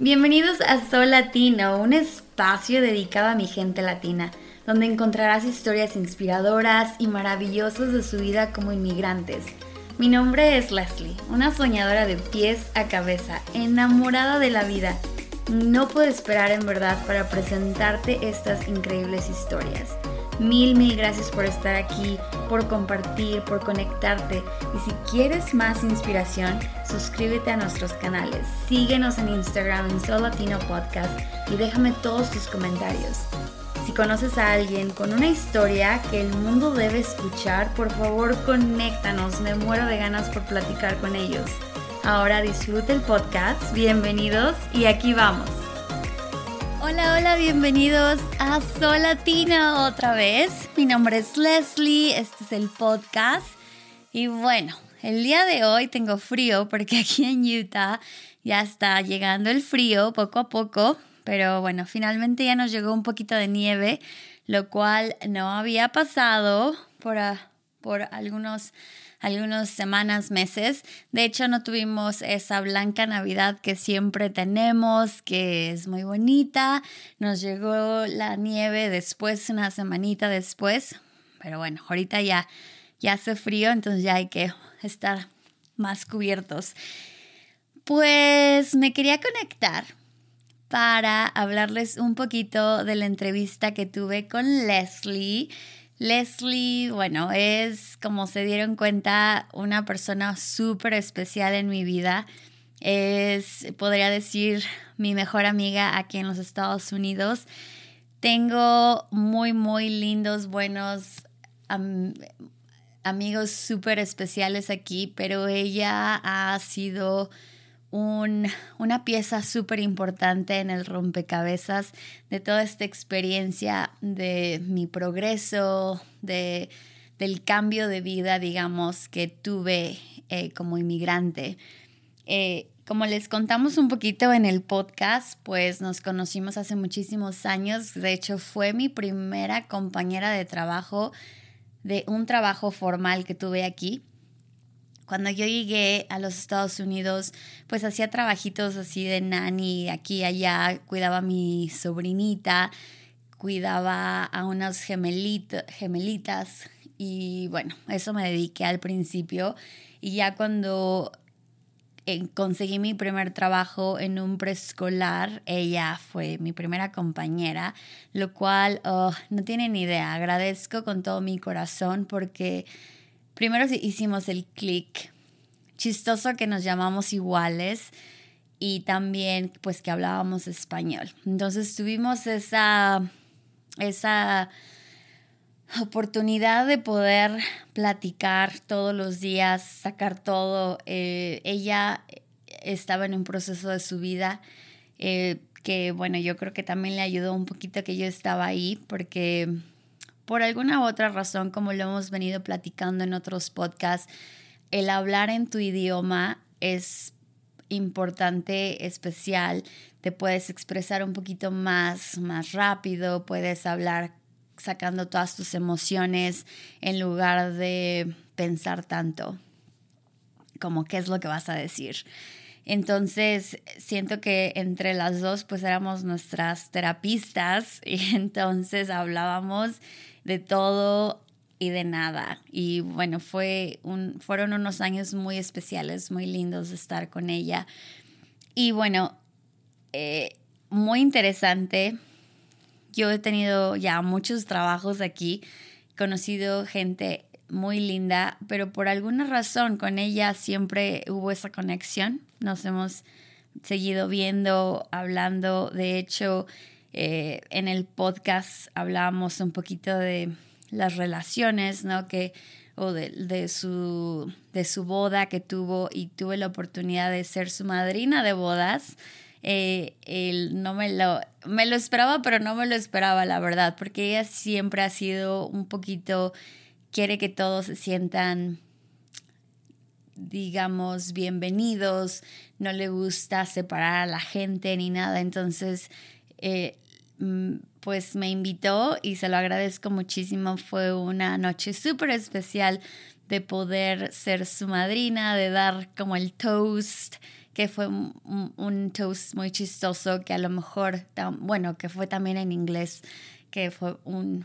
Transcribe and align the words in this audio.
Bienvenidos 0.00 0.60
a 0.60 0.84
Sol 0.90 1.12
Latino, 1.12 1.78
un 1.78 1.92
espacio 1.92 2.82
dedicado 2.82 3.28
a 3.28 3.36
mi 3.36 3.46
gente 3.46 3.80
latina, 3.80 4.32
donde 4.66 4.86
encontrarás 4.86 5.44
historias 5.44 5.94
inspiradoras 5.94 6.94
y 6.98 7.06
maravillosas 7.06 7.92
de 7.92 8.02
su 8.02 8.18
vida 8.18 8.52
como 8.52 8.72
inmigrantes. 8.72 9.44
Mi 9.96 10.08
nombre 10.08 10.58
es 10.58 10.72
Leslie, 10.72 11.16
una 11.30 11.54
soñadora 11.54 12.08
de 12.08 12.16
pies 12.16 12.66
a 12.74 12.88
cabeza, 12.88 13.40
enamorada 13.54 14.40
de 14.40 14.50
la 14.50 14.64
vida. 14.64 14.98
No 15.48 15.86
puedo 15.86 16.08
esperar 16.08 16.50
en 16.50 16.66
verdad 16.66 16.98
para 17.06 17.28
presentarte 17.28 18.18
estas 18.28 18.66
increíbles 18.66 19.30
historias. 19.30 19.90
Mil, 20.38 20.76
mil 20.76 20.96
gracias 20.96 21.30
por 21.30 21.44
estar 21.44 21.74
aquí, 21.74 22.18
por 22.48 22.66
compartir, 22.66 23.42
por 23.42 23.60
conectarte. 23.60 24.42
Y 24.74 24.90
si 24.90 24.90
quieres 25.10 25.54
más 25.54 25.82
inspiración, 25.82 26.58
suscríbete 26.88 27.52
a 27.52 27.56
nuestros 27.56 27.92
canales. 27.94 28.46
Síguenos 28.68 29.18
en 29.18 29.28
Instagram 29.28 29.90
en 29.90 30.00
Sol 30.00 30.22
Latino 30.22 30.58
Podcast 30.60 31.18
y 31.50 31.56
déjame 31.56 31.92
todos 32.02 32.30
tus 32.30 32.46
comentarios. 32.48 33.26
Si 33.86 33.92
conoces 33.92 34.38
a 34.38 34.52
alguien 34.52 34.90
con 34.90 35.12
una 35.12 35.26
historia 35.26 36.00
que 36.10 36.22
el 36.22 36.28
mundo 36.28 36.72
debe 36.72 37.00
escuchar, 37.00 37.72
por 37.74 37.90
favor 37.92 38.34
conéctanos. 38.44 39.40
Me 39.40 39.54
muero 39.54 39.86
de 39.86 39.98
ganas 39.98 40.28
por 40.30 40.42
platicar 40.44 40.96
con 40.98 41.14
ellos. 41.14 41.50
Ahora 42.02 42.40
disfruta 42.40 42.92
el 42.92 43.02
podcast. 43.02 43.72
Bienvenidos 43.74 44.56
y 44.72 44.86
aquí 44.86 45.12
vamos. 45.12 45.63
Hola, 46.86 47.16
hola, 47.16 47.36
bienvenidos 47.36 48.20
a 48.38 48.60
Sol 48.60 49.00
Latino 49.00 49.86
otra 49.86 50.12
vez. 50.12 50.68
Mi 50.76 50.84
nombre 50.84 51.16
es 51.16 51.38
Leslie, 51.38 52.14
este 52.14 52.44
es 52.44 52.52
el 52.52 52.68
podcast. 52.68 53.46
Y 54.12 54.26
bueno, 54.26 54.76
el 55.00 55.24
día 55.24 55.46
de 55.46 55.64
hoy 55.64 55.88
tengo 55.88 56.18
frío 56.18 56.68
porque 56.68 56.98
aquí 57.00 57.24
en 57.24 57.42
Utah 57.58 58.00
ya 58.42 58.60
está 58.60 59.00
llegando 59.00 59.48
el 59.48 59.62
frío 59.62 60.12
poco 60.12 60.38
a 60.38 60.50
poco, 60.50 60.98
pero 61.24 61.62
bueno, 61.62 61.86
finalmente 61.86 62.44
ya 62.44 62.54
nos 62.54 62.70
llegó 62.70 62.92
un 62.92 63.02
poquito 63.02 63.34
de 63.34 63.48
nieve, 63.48 64.00
lo 64.46 64.68
cual 64.68 65.16
no 65.26 65.52
había 65.52 65.88
pasado 65.88 66.76
por, 66.98 67.16
por 67.80 68.02
algunos 68.12 68.74
algunas 69.24 69.70
semanas, 69.70 70.30
meses. 70.30 70.82
De 71.10 71.24
hecho, 71.24 71.48
no 71.48 71.62
tuvimos 71.62 72.20
esa 72.20 72.60
blanca 72.60 73.06
Navidad 73.06 73.58
que 73.58 73.74
siempre 73.74 74.28
tenemos, 74.28 75.22
que 75.22 75.70
es 75.70 75.88
muy 75.88 76.02
bonita. 76.02 76.82
Nos 77.18 77.40
llegó 77.40 78.04
la 78.06 78.36
nieve 78.36 78.90
después, 78.90 79.48
una 79.48 79.70
semanita 79.70 80.28
después. 80.28 81.00
Pero 81.40 81.56
bueno, 81.56 81.80
ahorita 81.88 82.20
ya, 82.20 82.46
ya 83.00 83.14
hace 83.14 83.34
frío, 83.34 83.70
entonces 83.70 84.02
ya 84.02 84.16
hay 84.16 84.28
que 84.28 84.52
estar 84.82 85.28
más 85.76 86.04
cubiertos. 86.04 86.74
Pues 87.84 88.74
me 88.74 88.92
quería 88.92 89.20
conectar 89.22 89.86
para 90.68 91.26
hablarles 91.26 91.96
un 91.96 92.14
poquito 92.14 92.84
de 92.84 92.94
la 92.94 93.06
entrevista 93.06 93.72
que 93.72 93.86
tuve 93.86 94.28
con 94.28 94.66
Leslie 94.66 95.48
Leslie, 95.98 96.90
bueno, 96.90 97.30
es, 97.32 97.96
como 97.96 98.26
se 98.26 98.44
dieron 98.44 98.76
cuenta, 98.76 99.48
una 99.52 99.84
persona 99.84 100.36
súper 100.36 100.94
especial 100.94 101.54
en 101.54 101.68
mi 101.68 101.84
vida. 101.84 102.26
Es, 102.80 103.66
podría 103.78 104.10
decir, 104.10 104.64
mi 104.96 105.14
mejor 105.14 105.46
amiga 105.46 105.96
aquí 105.96 106.18
en 106.18 106.26
los 106.26 106.38
Estados 106.38 106.92
Unidos. 106.92 107.46
Tengo 108.20 109.06
muy, 109.10 109.52
muy 109.52 109.88
lindos, 109.88 110.48
buenos 110.48 111.24
amigos 113.02 113.50
súper 113.50 113.98
especiales 113.98 114.70
aquí, 114.70 115.12
pero 115.14 115.46
ella 115.46 116.20
ha 116.22 116.58
sido 116.58 117.30
una 117.94 119.04
pieza 119.04 119.42
súper 119.42 119.78
importante 119.78 120.58
en 120.58 120.70
el 120.70 120.84
rompecabezas 120.84 121.92
de 122.28 122.40
toda 122.40 122.62
esta 122.62 122.84
experiencia 122.84 123.90
de 124.00 124.60
mi 124.66 124.86
progreso, 124.88 126.00
de, 126.20 126.70
del 127.18 127.44
cambio 127.44 127.86
de 127.86 128.00
vida, 128.00 128.40
digamos, 128.40 129.08
que 129.08 129.28
tuve 129.28 129.98
eh, 130.28 130.50
como 130.52 130.76
inmigrante. 130.76 131.56
Eh, 132.26 132.68
como 132.84 133.06
les 133.06 133.28
contamos 133.28 133.78
un 133.78 133.88
poquito 133.88 134.32
en 134.32 134.44
el 134.44 134.60
podcast, 134.60 135.38
pues 135.42 135.80
nos 135.80 136.00
conocimos 136.00 136.56
hace 136.56 136.74
muchísimos 136.74 137.46
años. 137.46 137.94
De 137.94 138.12
hecho, 138.12 138.38
fue 138.38 138.72
mi 138.72 138.88
primera 138.88 139.68
compañera 139.68 140.32
de 140.32 140.44
trabajo 140.44 141.12
de 141.84 142.02
un 142.08 142.26
trabajo 142.26 142.72
formal 142.72 143.24
que 143.24 143.34
tuve 143.34 143.62
aquí. 143.64 144.02
Cuando 145.06 145.30
yo 145.30 145.46
llegué 145.46 146.06
a 146.08 146.18
los 146.18 146.38
Estados 146.38 146.80
Unidos, 146.80 147.32
pues 147.66 147.84
hacía 147.84 148.08
trabajitos 148.08 148.76
así 148.76 149.04
de 149.04 149.20
nani 149.20 149.88
aquí 149.90 150.18
y 150.18 150.24
allá, 150.24 150.80
cuidaba 150.86 151.18
a 151.18 151.22
mi 151.22 151.68
sobrinita, 151.68 152.70
cuidaba 153.36 154.24
a 154.24 154.46
unas 154.46 154.82
gemelitas 154.82 156.70
y 156.96 157.48
bueno, 157.48 157.74
eso 157.88 158.12
me 158.14 158.24
dediqué 158.30 158.64
al 158.64 158.78
principio. 158.78 159.54
Y 160.00 160.14
ya 160.16 160.34
cuando 160.34 161.12
eh, 162.06 162.28
conseguí 162.34 162.78
mi 162.78 162.94
primer 162.94 163.32
trabajo 163.32 163.98
en 163.98 164.18
un 164.18 164.36
preescolar, 164.36 165.42
ella 165.46 165.98
fue 166.12 166.38
mi 166.38 166.52
primera 166.52 166.92
compañera, 166.92 167.74
lo 168.12 168.32
cual 168.32 168.80
oh, 168.84 169.12
no 169.30 169.44
tienen 169.44 169.74
idea, 169.74 170.14
agradezco 170.14 170.84
con 170.84 171.02
todo 171.02 171.20
mi 171.20 171.38
corazón 171.38 172.04
porque 172.04 172.66
primero 173.34 173.66
hicimos 173.70 174.28
el 174.28 174.44
click. 174.44 175.12
Chistoso 175.76 176.34
que 176.36 176.46
nos 176.46 176.64
llamamos 176.64 177.12
iguales 177.12 177.90
y 178.58 178.80
también 178.80 179.52
pues 179.60 179.82
que 179.82 179.90
hablábamos 179.90 180.46
español. 180.46 181.10
Entonces 181.26 181.74
tuvimos 181.76 182.26
esa, 182.26 183.10
esa 183.78 184.48
oportunidad 185.82 186.66
de 186.66 186.78
poder 186.78 187.32
platicar 187.72 188.58
todos 188.60 188.94
los 188.94 189.20
días, 189.20 189.62
sacar 189.62 190.18
todo. 190.18 190.78
Eh, 190.86 191.40
ella 191.44 192.04
estaba 192.62 193.04
en 193.04 193.14
un 193.14 193.24
proceso 193.24 193.68
de 193.68 193.80
su 193.80 193.98
vida 193.98 194.40
eh, 194.98 195.40
que 195.62 195.92
bueno, 195.92 196.18
yo 196.18 196.36
creo 196.36 196.52
que 196.52 196.62
también 196.62 196.96
le 196.96 197.02
ayudó 197.02 197.34
un 197.34 197.46
poquito 197.46 197.82
que 197.84 197.96
yo 197.96 198.06
estaba 198.06 198.44
ahí 198.44 198.78
porque 198.86 199.48
por 200.24 200.42
alguna 200.42 200.80
u 200.80 200.84
otra 200.84 201.08
razón, 201.08 201.50
como 201.50 201.72
lo 201.72 201.84
hemos 201.84 202.10
venido 202.10 202.42
platicando 202.42 203.04
en 203.04 203.14
otros 203.14 203.50
podcasts, 203.50 204.12
el 204.70 204.90
hablar 204.90 205.30
en 205.30 205.46
tu 205.46 205.58
idioma 205.58 206.38
es 206.60 207.14
importante, 207.68 208.86
especial, 208.86 209.64
te 210.00 210.12
puedes 210.12 210.50
expresar 210.50 211.02
un 211.02 211.12
poquito 211.12 211.50
más, 211.50 212.18
más 212.18 212.52
rápido, 212.52 213.26
puedes 213.26 213.66
hablar 213.66 214.12
sacando 214.56 215.08
todas 215.08 215.36
tus 215.36 215.54
emociones 215.54 216.46
en 216.80 217.00
lugar 217.00 217.52
de 217.54 218.14
pensar 218.36 218.84
tanto 218.84 219.38
como 220.60 220.84
qué 220.84 220.98
es 220.98 221.08
lo 221.08 221.20
que 221.20 221.28
vas 221.28 221.48
a 221.48 221.54
decir. 221.54 221.96
Entonces, 222.64 223.58
siento 223.78 224.20
que 224.20 224.52
entre 224.56 224.94
las 224.94 225.20
dos, 225.20 225.44
pues 225.44 225.62
éramos 225.62 226.04
nuestras 226.04 226.70
terapistas 226.70 227.80
y 227.84 228.14
entonces 228.14 228.90
hablábamos 228.90 229.80
de 230.24 230.38
todo 230.38 231.22
y 231.58 231.70
de 231.70 231.84
nada. 231.84 232.40
Y 232.50 232.80
bueno, 232.80 233.20
fue 233.20 233.78
un, 233.82 234.20
fueron 234.20 234.52
unos 234.52 234.80
años 234.80 235.14
muy 235.14 235.38
especiales, 235.38 236.10
muy 236.10 236.26
lindos 236.26 236.70
de 236.70 236.74
estar 236.74 237.08
con 237.10 237.30
ella. 237.30 237.66
Y 238.54 238.72
bueno, 238.72 239.16
eh, 239.92 240.36
muy 240.70 241.00
interesante. 241.00 241.96
Yo 242.92 243.10
he 243.10 243.18
tenido 243.18 243.76
ya 243.76 244.02
muchos 244.02 244.44
trabajos 244.46 245.00
aquí, 245.00 245.42
conocido 245.96 246.64
gente 246.66 247.24
muy 247.48 247.80
linda, 247.80 248.38
pero 248.48 248.72
por 248.72 248.88
alguna 248.88 249.24
razón 249.24 249.76
con 249.76 249.98
ella 249.98 250.34
siempre 250.34 251.04
hubo 251.08 251.30
esa 251.30 251.50
conexión. 251.50 252.20
Nos 252.40 252.64
hemos 252.64 253.04
seguido 253.62 254.08
viendo, 254.08 254.88
hablando. 254.90 255.70
De 255.70 255.98
hecho, 255.98 256.46
eh, 256.94 257.40
en 257.50 257.66
el 257.66 257.84
podcast 257.84 258.68
hablábamos 258.74 259.40
un 259.40 259.50
poquito 259.50 259.98
de 259.98 260.30
las 260.70 260.96
relaciones, 260.96 261.84
¿no? 261.84 262.06
Que, 262.06 262.32
o 262.76 262.92
de, 262.92 263.48
su, 263.48 264.32
de 264.52 264.64
su 264.64 264.84
boda 264.84 265.26
que 265.26 265.40
tuvo 265.40 265.88
y 265.92 266.06
tuve 266.06 266.36
la 266.36 266.46
oportunidad 266.46 267.10
de 267.10 267.24
ser 267.24 267.50
su 267.50 267.64
madrina 267.64 268.22
de 268.22 268.32
bodas. 268.32 268.96
Eh, 269.42 269.96
no 270.52 270.74
me 270.74 270.92
lo, 270.92 271.20
me 271.44 271.66
lo 271.66 271.74
esperaba, 271.74 272.22
pero 272.22 272.38
no 272.38 272.54
me 272.54 272.66
lo 272.66 272.76
esperaba, 272.76 273.26
la 273.26 273.40
verdad, 273.40 273.74
porque 273.76 274.10
ella 274.10 274.24
siempre 274.24 274.82
ha 274.82 274.90
sido 274.90 275.48
un 275.48 275.66
poquito, 275.66 276.32
quiere 276.92 277.18
que 277.18 277.28
todos 277.28 277.66
se 277.66 277.76
sientan 277.76 278.60
digamos, 280.16 281.12
bienvenidos, 281.12 282.22
no 282.60 282.72
le 282.72 282.88
gusta 282.88 283.44
separar 283.46 283.96
a 283.96 284.06
la 284.06 284.20
gente 284.20 284.76
ni 284.76 284.88
nada, 284.88 285.20
entonces 285.20 285.90
eh, 286.38 286.76
pues 287.80 288.16
me 288.16 288.30
invitó 288.30 288.96
y 289.02 289.16
se 289.16 289.28
lo 289.28 289.36
agradezco 289.36 289.90
muchísimo. 289.90 290.56
Fue 290.56 290.94
una 290.94 291.38
noche 291.38 291.72
súper 291.72 292.10
especial 292.10 292.80
de 293.28 293.40
poder 293.40 294.12
ser 294.12 294.46
su 294.46 294.68
madrina, 294.68 295.36
de 295.36 295.50
dar 295.50 295.88
como 295.94 296.16
el 296.16 296.32
toast 296.32 297.16
que 297.54 297.68
fue 297.68 297.86
un, 297.86 298.90
toast 298.92 299.34
muy 299.34 299.50
chistoso 299.50 300.20
que 300.22 300.34
a 300.34 300.38
lo 300.38 300.50
mejor, 300.50 301.06
bueno, 301.38 301.78
que 301.78 301.88
fue 301.88 302.06
también 302.06 302.36
en 302.36 302.52
inglés, 302.52 303.02
que 303.50 303.70
fue 303.70 303.96
un... 304.04 304.44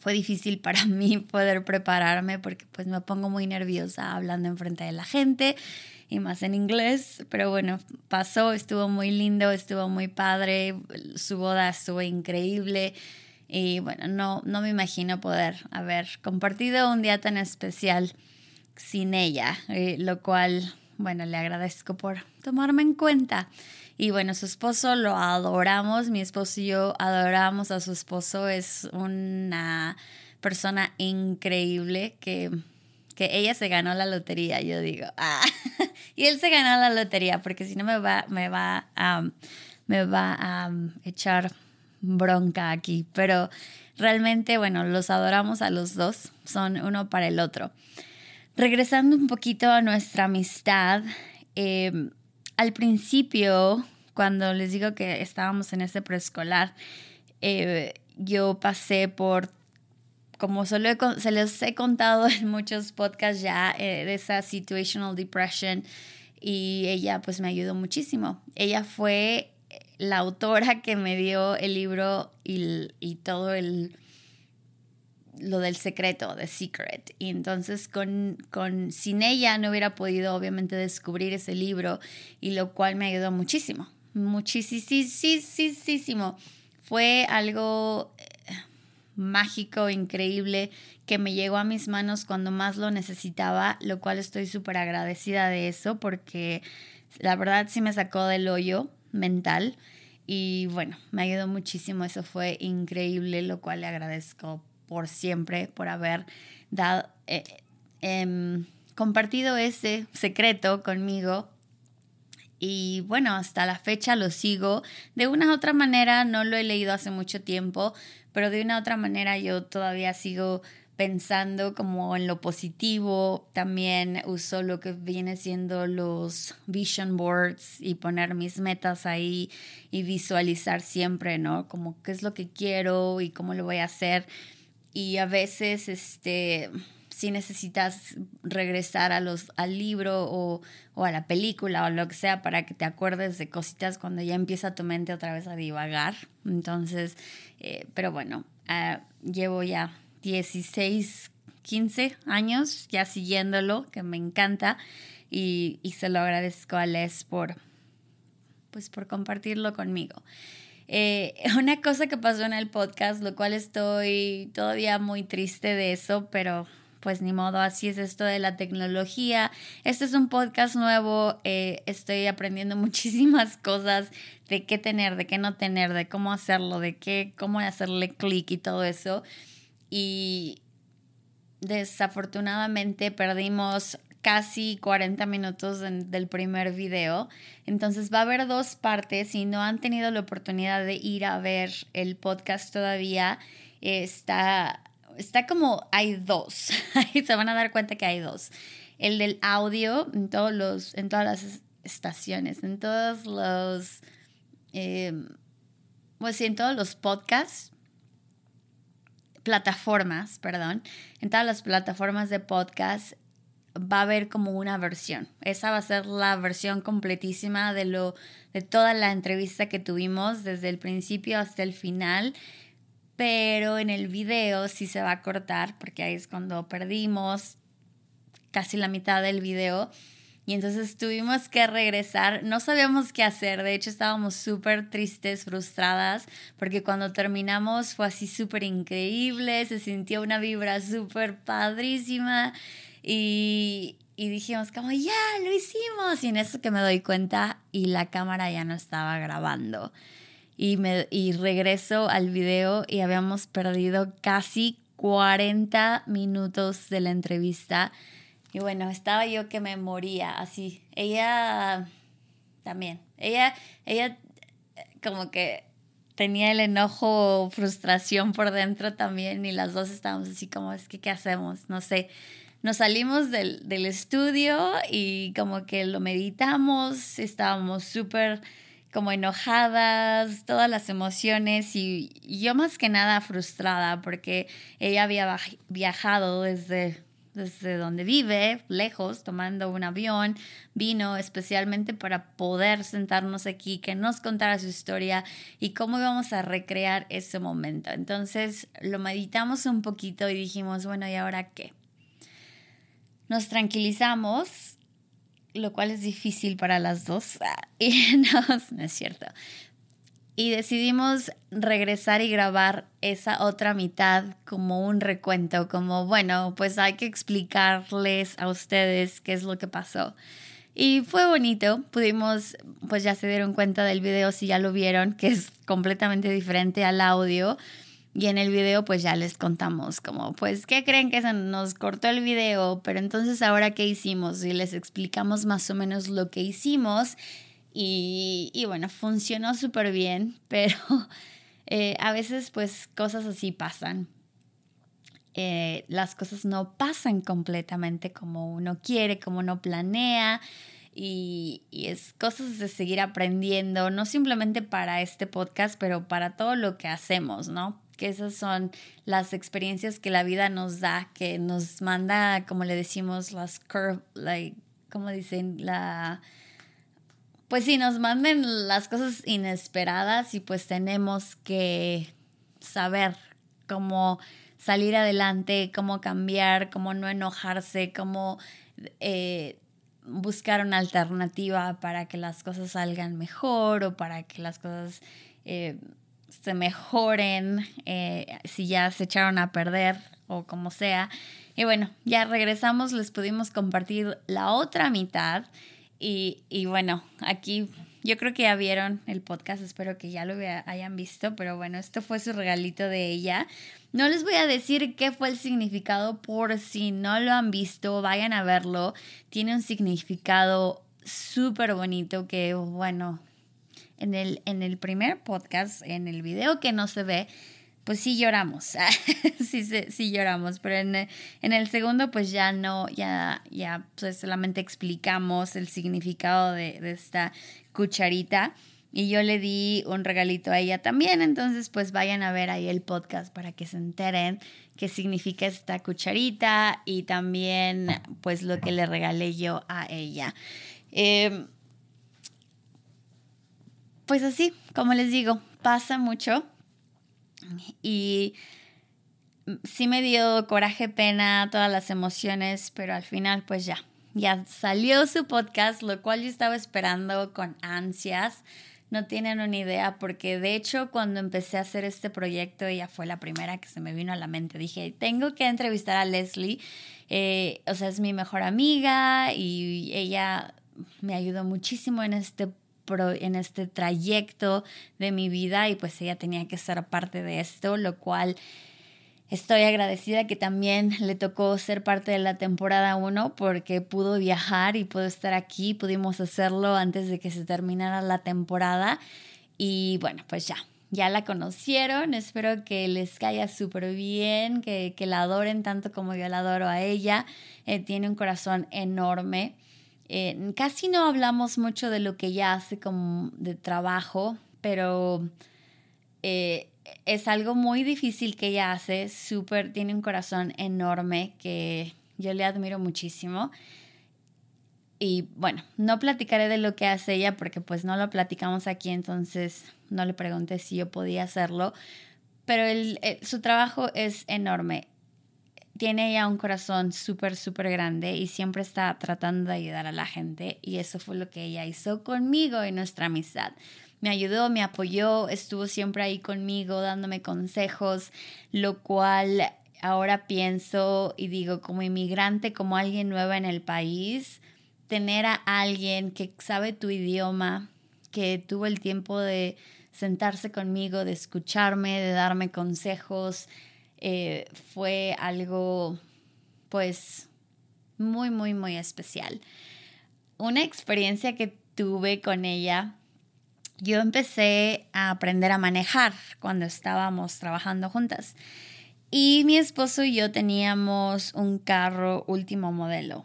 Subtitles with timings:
[0.00, 4.92] Fue difícil para mí poder prepararme porque pues me pongo muy nerviosa hablando enfrente de
[4.92, 5.56] la gente
[6.10, 7.78] y más en inglés, pero bueno,
[8.08, 10.74] pasó, estuvo muy lindo, estuvo muy padre,
[11.16, 12.94] su boda estuvo increíble
[13.46, 18.14] y bueno, no, no me imagino poder haber compartido un día tan especial
[18.76, 23.48] sin ella, eh, lo cual, bueno, le agradezco por tomarme en cuenta.
[23.96, 28.88] Y bueno, su esposo lo adoramos, mi esposo y yo adoramos a su esposo, es
[28.92, 29.96] una
[30.40, 32.50] persona increíble que,
[33.16, 35.42] que ella se ganó la lotería, yo digo, ah,
[36.14, 38.86] y él se ganó la lotería, porque si no me va, me va,
[39.88, 40.70] me va a
[41.04, 41.52] echar
[42.00, 43.50] bronca aquí, pero
[43.96, 47.72] realmente, bueno, los adoramos a los dos, son uno para el otro.
[48.58, 51.04] Regresando un poquito a nuestra amistad,
[51.54, 52.10] em,
[52.56, 56.74] al principio, cuando les digo que estábamos en ese preescolar,
[57.40, 59.52] eh, yo pasé por,
[60.38, 60.76] como se,
[61.18, 65.84] se les he contado en muchos podcasts ya, eh, de esa situational depression
[66.40, 68.42] y ella pues me ayudó muchísimo.
[68.56, 69.52] Ella fue
[69.98, 73.96] la autora que me dio el libro y todo el
[75.40, 77.14] lo del secreto, de Secret.
[77.18, 82.00] Y entonces con, con, sin ella no hubiera podido obviamente descubrir ese libro
[82.40, 85.06] y lo cual me ayudó muchísimo, muchísimo.
[86.82, 88.24] Fue algo eh,
[89.16, 90.70] mágico, increíble,
[91.06, 95.48] que me llegó a mis manos cuando más lo necesitaba, lo cual estoy súper agradecida
[95.48, 96.62] de eso porque
[97.18, 99.76] la verdad sí me sacó del hoyo mental.
[100.26, 105.88] Y bueno, me ayudó muchísimo, eso fue increíble, lo cual le agradezco por siempre, por
[105.88, 106.26] haber
[106.70, 107.44] dado, eh,
[108.00, 108.64] em,
[108.94, 111.48] compartido ese secreto conmigo.
[112.58, 114.82] Y bueno, hasta la fecha lo sigo.
[115.14, 117.94] De una u otra manera, no lo he leído hace mucho tiempo,
[118.32, 120.62] pero de una u otra manera yo todavía sigo
[120.96, 123.48] pensando como en lo positivo.
[123.52, 129.48] También uso lo que viene siendo los vision boards y poner mis metas ahí
[129.92, 131.68] y visualizar siempre, ¿no?
[131.68, 134.26] Como qué es lo que quiero y cómo lo voy a hacer
[134.98, 136.70] y a veces este
[137.08, 140.60] si necesitas regresar a los, al libro o,
[140.96, 144.34] a la película o lo que sea para que te acuerdes de cositas cuando ya
[144.34, 146.14] empieza tu mente otra vez a divagar.
[146.44, 147.16] Entonces,
[147.60, 149.92] eh, pero bueno, ah, llevo ya
[150.22, 151.30] 16,
[151.62, 154.78] 15 años ya siguiéndolo, que me encanta
[155.30, 157.56] y, y se lo agradezco a Les por,
[158.72, 160.22] pues, por compartirlo conmigo.
[160.88, 165.92] Eh, una cosa que pasó en el podcast, lo cual estoy todavía muy triste de
[165.92, 166.66] eso, pero
[167.00, 169.52] pues ni modo, así es esto de la tecnología.
[169.84, 174.10] Este es un podcast nuevo, eh, estoy aprendiendo muchísimas cosas
[174.48, 178.50] de qué tener, de qué no tener, de cómo hacerlo, de qué, cómo hacerle clic
[178.50, 179.22] y todo eso.
[179.90, 180.60] Y
[181.60, 187.28] desafortunadamente perdimos casi 40 minutos del primer video.
[187.66, 189.28] Entonces va a haber dos partes.
[189.28, 193.38] Si no han tenido la oportunidad de ir a ver el podcast todavía,
[193.80, 194.82] está,
[195.16, 196.70] está como hay dos.
[197.12, 198.50] Se van a dar cuenta que hay dos.
[198.98, 204.00] El del audio en, todos los, en todas las estaciones, en todos los...
[204.72, 205.12] Eh,
[206.18, 207.70] pues en todos los podcasts
[209.44, 210.82] plataformas, perdón,
[211.20, 213.14] en todas las plataformas de podcast
[213.78, 215.28] va a haber como una versión.
[215.40, 218.14] Esa va a ser la versión completísima de lo
[218.52, 222.34] de toda la entrevista que tuvimos desde el principio hasta el final.
[223.16, 227.56] Pero en el video sí se va a cortar porque ahí es cuando perdimos
[228.50, 229.90] casi la mitad del video.
[230.46, 236.24] Y entonces tuvimos que regresar, no sabíamos qué hacer, de hecho estábamos súper tristes, frustradas,
[236.56, 242.54] porque cuando terminamos fue así súper increíble, se sintió una vibra súper padrísima
[243.02, 245.12] y, dijimos como, ya,
[245.44, 246.22] lo hicimos.
[246.22, 249.92] Y en eso que me doy cuenta y la cámara ya no estaba grabando.
[250.56, 257.92] Y, me, y regreso al video y habíamos perdido casi 40 minutos de la entrevista.
[258.52, 260.82] Y bueno, estaba yo que me moría así.
[260.96, 261.88] Ella
[262.64, 263.00] también.
[263.16, 263.54] Ella,
[263.86, 264.18] ella
[265.02, 265.64] como que
[266.18, 270.98] tenía el enojo, frustración por dentro también y las dos estábamos así como, es que,
[270.98, 271.68] ¿qué hacemos?
[271.68, 272.08] No sé
[272.62, 278.40] nos salimos del, estudio y como que lo meditamos, estábamos súper
[278.92, 284.48] como enojadas, todas las emociones y, yo más que nada frustrada porque
[284.80, 285.38] ella había
[285.68, 290.36] viajado desde, desde donde vive, lejos, tomando un avión,
[290.74, 295.22] vino especialmente para poder sentarnos aquí, que nos contara su historia
[295.60, 297.90] y cómo íbamos a recrear ese momento.
[297.90, 301.77] Entonces lo meditamos un poquito y dijimos, bueno, ¿y ahora qué?
[303.28, 304.76] Nos tranquilizamos,
[305.54, 307.38] lo cual es difícil para las dos.
[307.80, 308.40] Y no,
[308.72, 309.26] no es cierto
[310.38, 316.92] y decidimos regresar y grabar esa otra mitad como un recuento, como bueno, pues hay
[316.92, 320.14] que explicarles a ustedes qué es lo que pasó.
[320.76, 322.56] Y fue bonito, pudimos,
[322.88, 326.84] pues ya se dieron cuenta del video si ya lo vieron, que es completamente diferente
[326.84, 327.58] al audio.
[328.18, 331.74] Y en el video pues ya les contamos como, pues, ¿qué creen que se nos
[331.74, 332.80] cortó el video?
[332.82, 337.16] Pero entonces ahora qué hicimos y les explicamos más o menos lo que hicimos
[337.72, 340.74] y, bueno, funcionó súper bien, pero
[341.68, 344.08] eh, a veces pues cosas así pasan.
[345.34, 350.40] Eh, las cosas no pasan completamente como uno quiere, como uno planea.
[350.92, 356.56] Y, y, es cosas de seguir aprendiendo, no simplemente para este podcast, pero para todo
[356.56, 357.80] lo que hacemos, ¿no?
[357.98, 358.70] Que esas son
[359.04, 364.00] las experiencias que la vida nos da, que nos manda, como le decimos, las curve,
[364.14, 364.56] like,
[364.90, 366.22] como dicen, la,
[367.48, 372.14] pues sí, nos manden las cosas inesperadas y pues tenemos que
[372.60, 373.16] saber
[373.66, 374.18] cómo
[374.58, 378.38] salir adelante, cómo cambiar, cómo no enojarse, cómo
[379.00, 379.58] eh,
[380.04, 385.00] buscar una alternativa para que las cosas salgan mejor o para que las cosas
[385.44, 385.78] eh,
[386.28, 391.10] se mejoren eh, si ya se echaron a perder o como sea.
[391.56, 395.44] Y bueno, ya regresamos, les pudimos compartir la otra mitad
[395.98, 397.68] y, y bueno, aquí
[398.04, 400.34] yo creo que ya vieron el podcast, espero que ya lo
[400.66, 403.46] hayan visto, pero bueno, esto fue su regalito de ella.
[403.92, 408.00] No les voy a decir qué fue el significado por si no lo han visto,
[408.00, 408.94] vayan a verlo.
[409.30, 413.18] Tiene un significado súper bonito que, bueno,
[413.98, 417.28] en el, en el primer podcast, en el video que no se ve,
[417.88, 418.76] pues sí lloramos,
[419.40, 424.60] sí, sí, lloramos, pero en, en, el segundo pues ya no, ya, ya pues solamente
[424.60, 427.32] explicamos el significado de, esta
[427.72, 428.54] cucharita
[428.92, 432.68] y yo le di un regalito a ella también, entonces pues vayan a ver ahí
[432.68, 434.38] el podcast para que se enteren
[434.76, 437.88] qué significa esta cucharita y también
[438.20, 440.34] pues lo que le regalé yo a ella.
[440.92, 441.46] Em,
[444.08, 446.44] pues así, como les digo, pasa mucho
[447.82, 448.34] y
[449.64, 453.76] sí me dio coraje, pena, todas las emociones, pero al final pues ya,
[454.14, 458.42] ya salió su podcast, lo cual yo estaba esperando con ansias.
[458.90, 463.04] No tienen una idea, porque de hecho cuando empecé a hacer este proyecto, ella fue
[463.04, 464.56] la primera que se me vino a la mente.
[464.56, 466.60] Dije, tengo que entrevistar a Leslie,
[467.10, 470.54] eh, o sea, es mi mejor amiga y ella
[471.02, 472.48] me ayudó muchísimo en este
[472.96, 474.64] en este trayecto
[474.98, 478.36] de mi vida y pues ella tenía que ser parte de esto, lo cual
[479.30, 484.76] estoy agradecida que también le tocó ser parte de la temporada 1 porque pudo viajar
[484.76, 488.98] y pudo estar aquí, pudimos hacerlo antes de que se terminara la temporada
[489.56, 490.56] y bueno, pues ya.
[490.90, 496.14] Ya la conocieron, espero que les caiga súper bien, que, que, la adoren tanto como
[496.14, 497.26] yo la adoro a ella.
[497.66, 499.54] Eh, tiene un corazón enorme
[500.08, 505.28] eh, casi no hablamos mucho de lo que ella hace como de trabajo, pero
[506.22, 506.68] eh,
[507.04, 512.44] es algo muy difícil que ella hace, súper, tiene un corazón enorme que yo le
[512.44, 513.50] admiro muchísimo.
[514.98, 518.90] Y bueno, no platicaré de lo que hace ella porque pues no lo platicamos aquí,
[518.90, 521.72] entonces no le pregunté si yo podía hacerlo,
[522.46, 524.88] pero el, su trabajo es enorme
[525.78, 530.06] tiene ya un corazón súper, súper grande y siempre está tratando de ayudar a la
[530.06, 533.52] gente y eso fue lo que ella hizo conmigo en nuestra amistad.
[534.00, 538.12] Me ayudó, me apoyó, estuvo siempre ahí conmigo dándome consejos,
[538.52, 539.42] lo cual
[539.80, 544.40] ahora pienso y digo como inmigrante, como alguien nueva en el país,
[544.88, 547.70] tener a alguien que sabe tu idioma,
[548.10, 549.56] que tuvo el tiempo de
[549.92, 553.48] sentarse conmigo, de escucharme, de darme consejos,
[554.00, 555.98] eh, fue algo
[556.68, 557.28] pues
[557.98, 559.40] muy, muy, muy especial.
[560.36, 562.94] Una experiencia que tuve con ella,
[563.78, 568.34] yo empecé a aprender a manejar cuando estábamos trabajando juntas.
[569.10, 573.24] Y mi esposo y yo teníamos un carro último modelo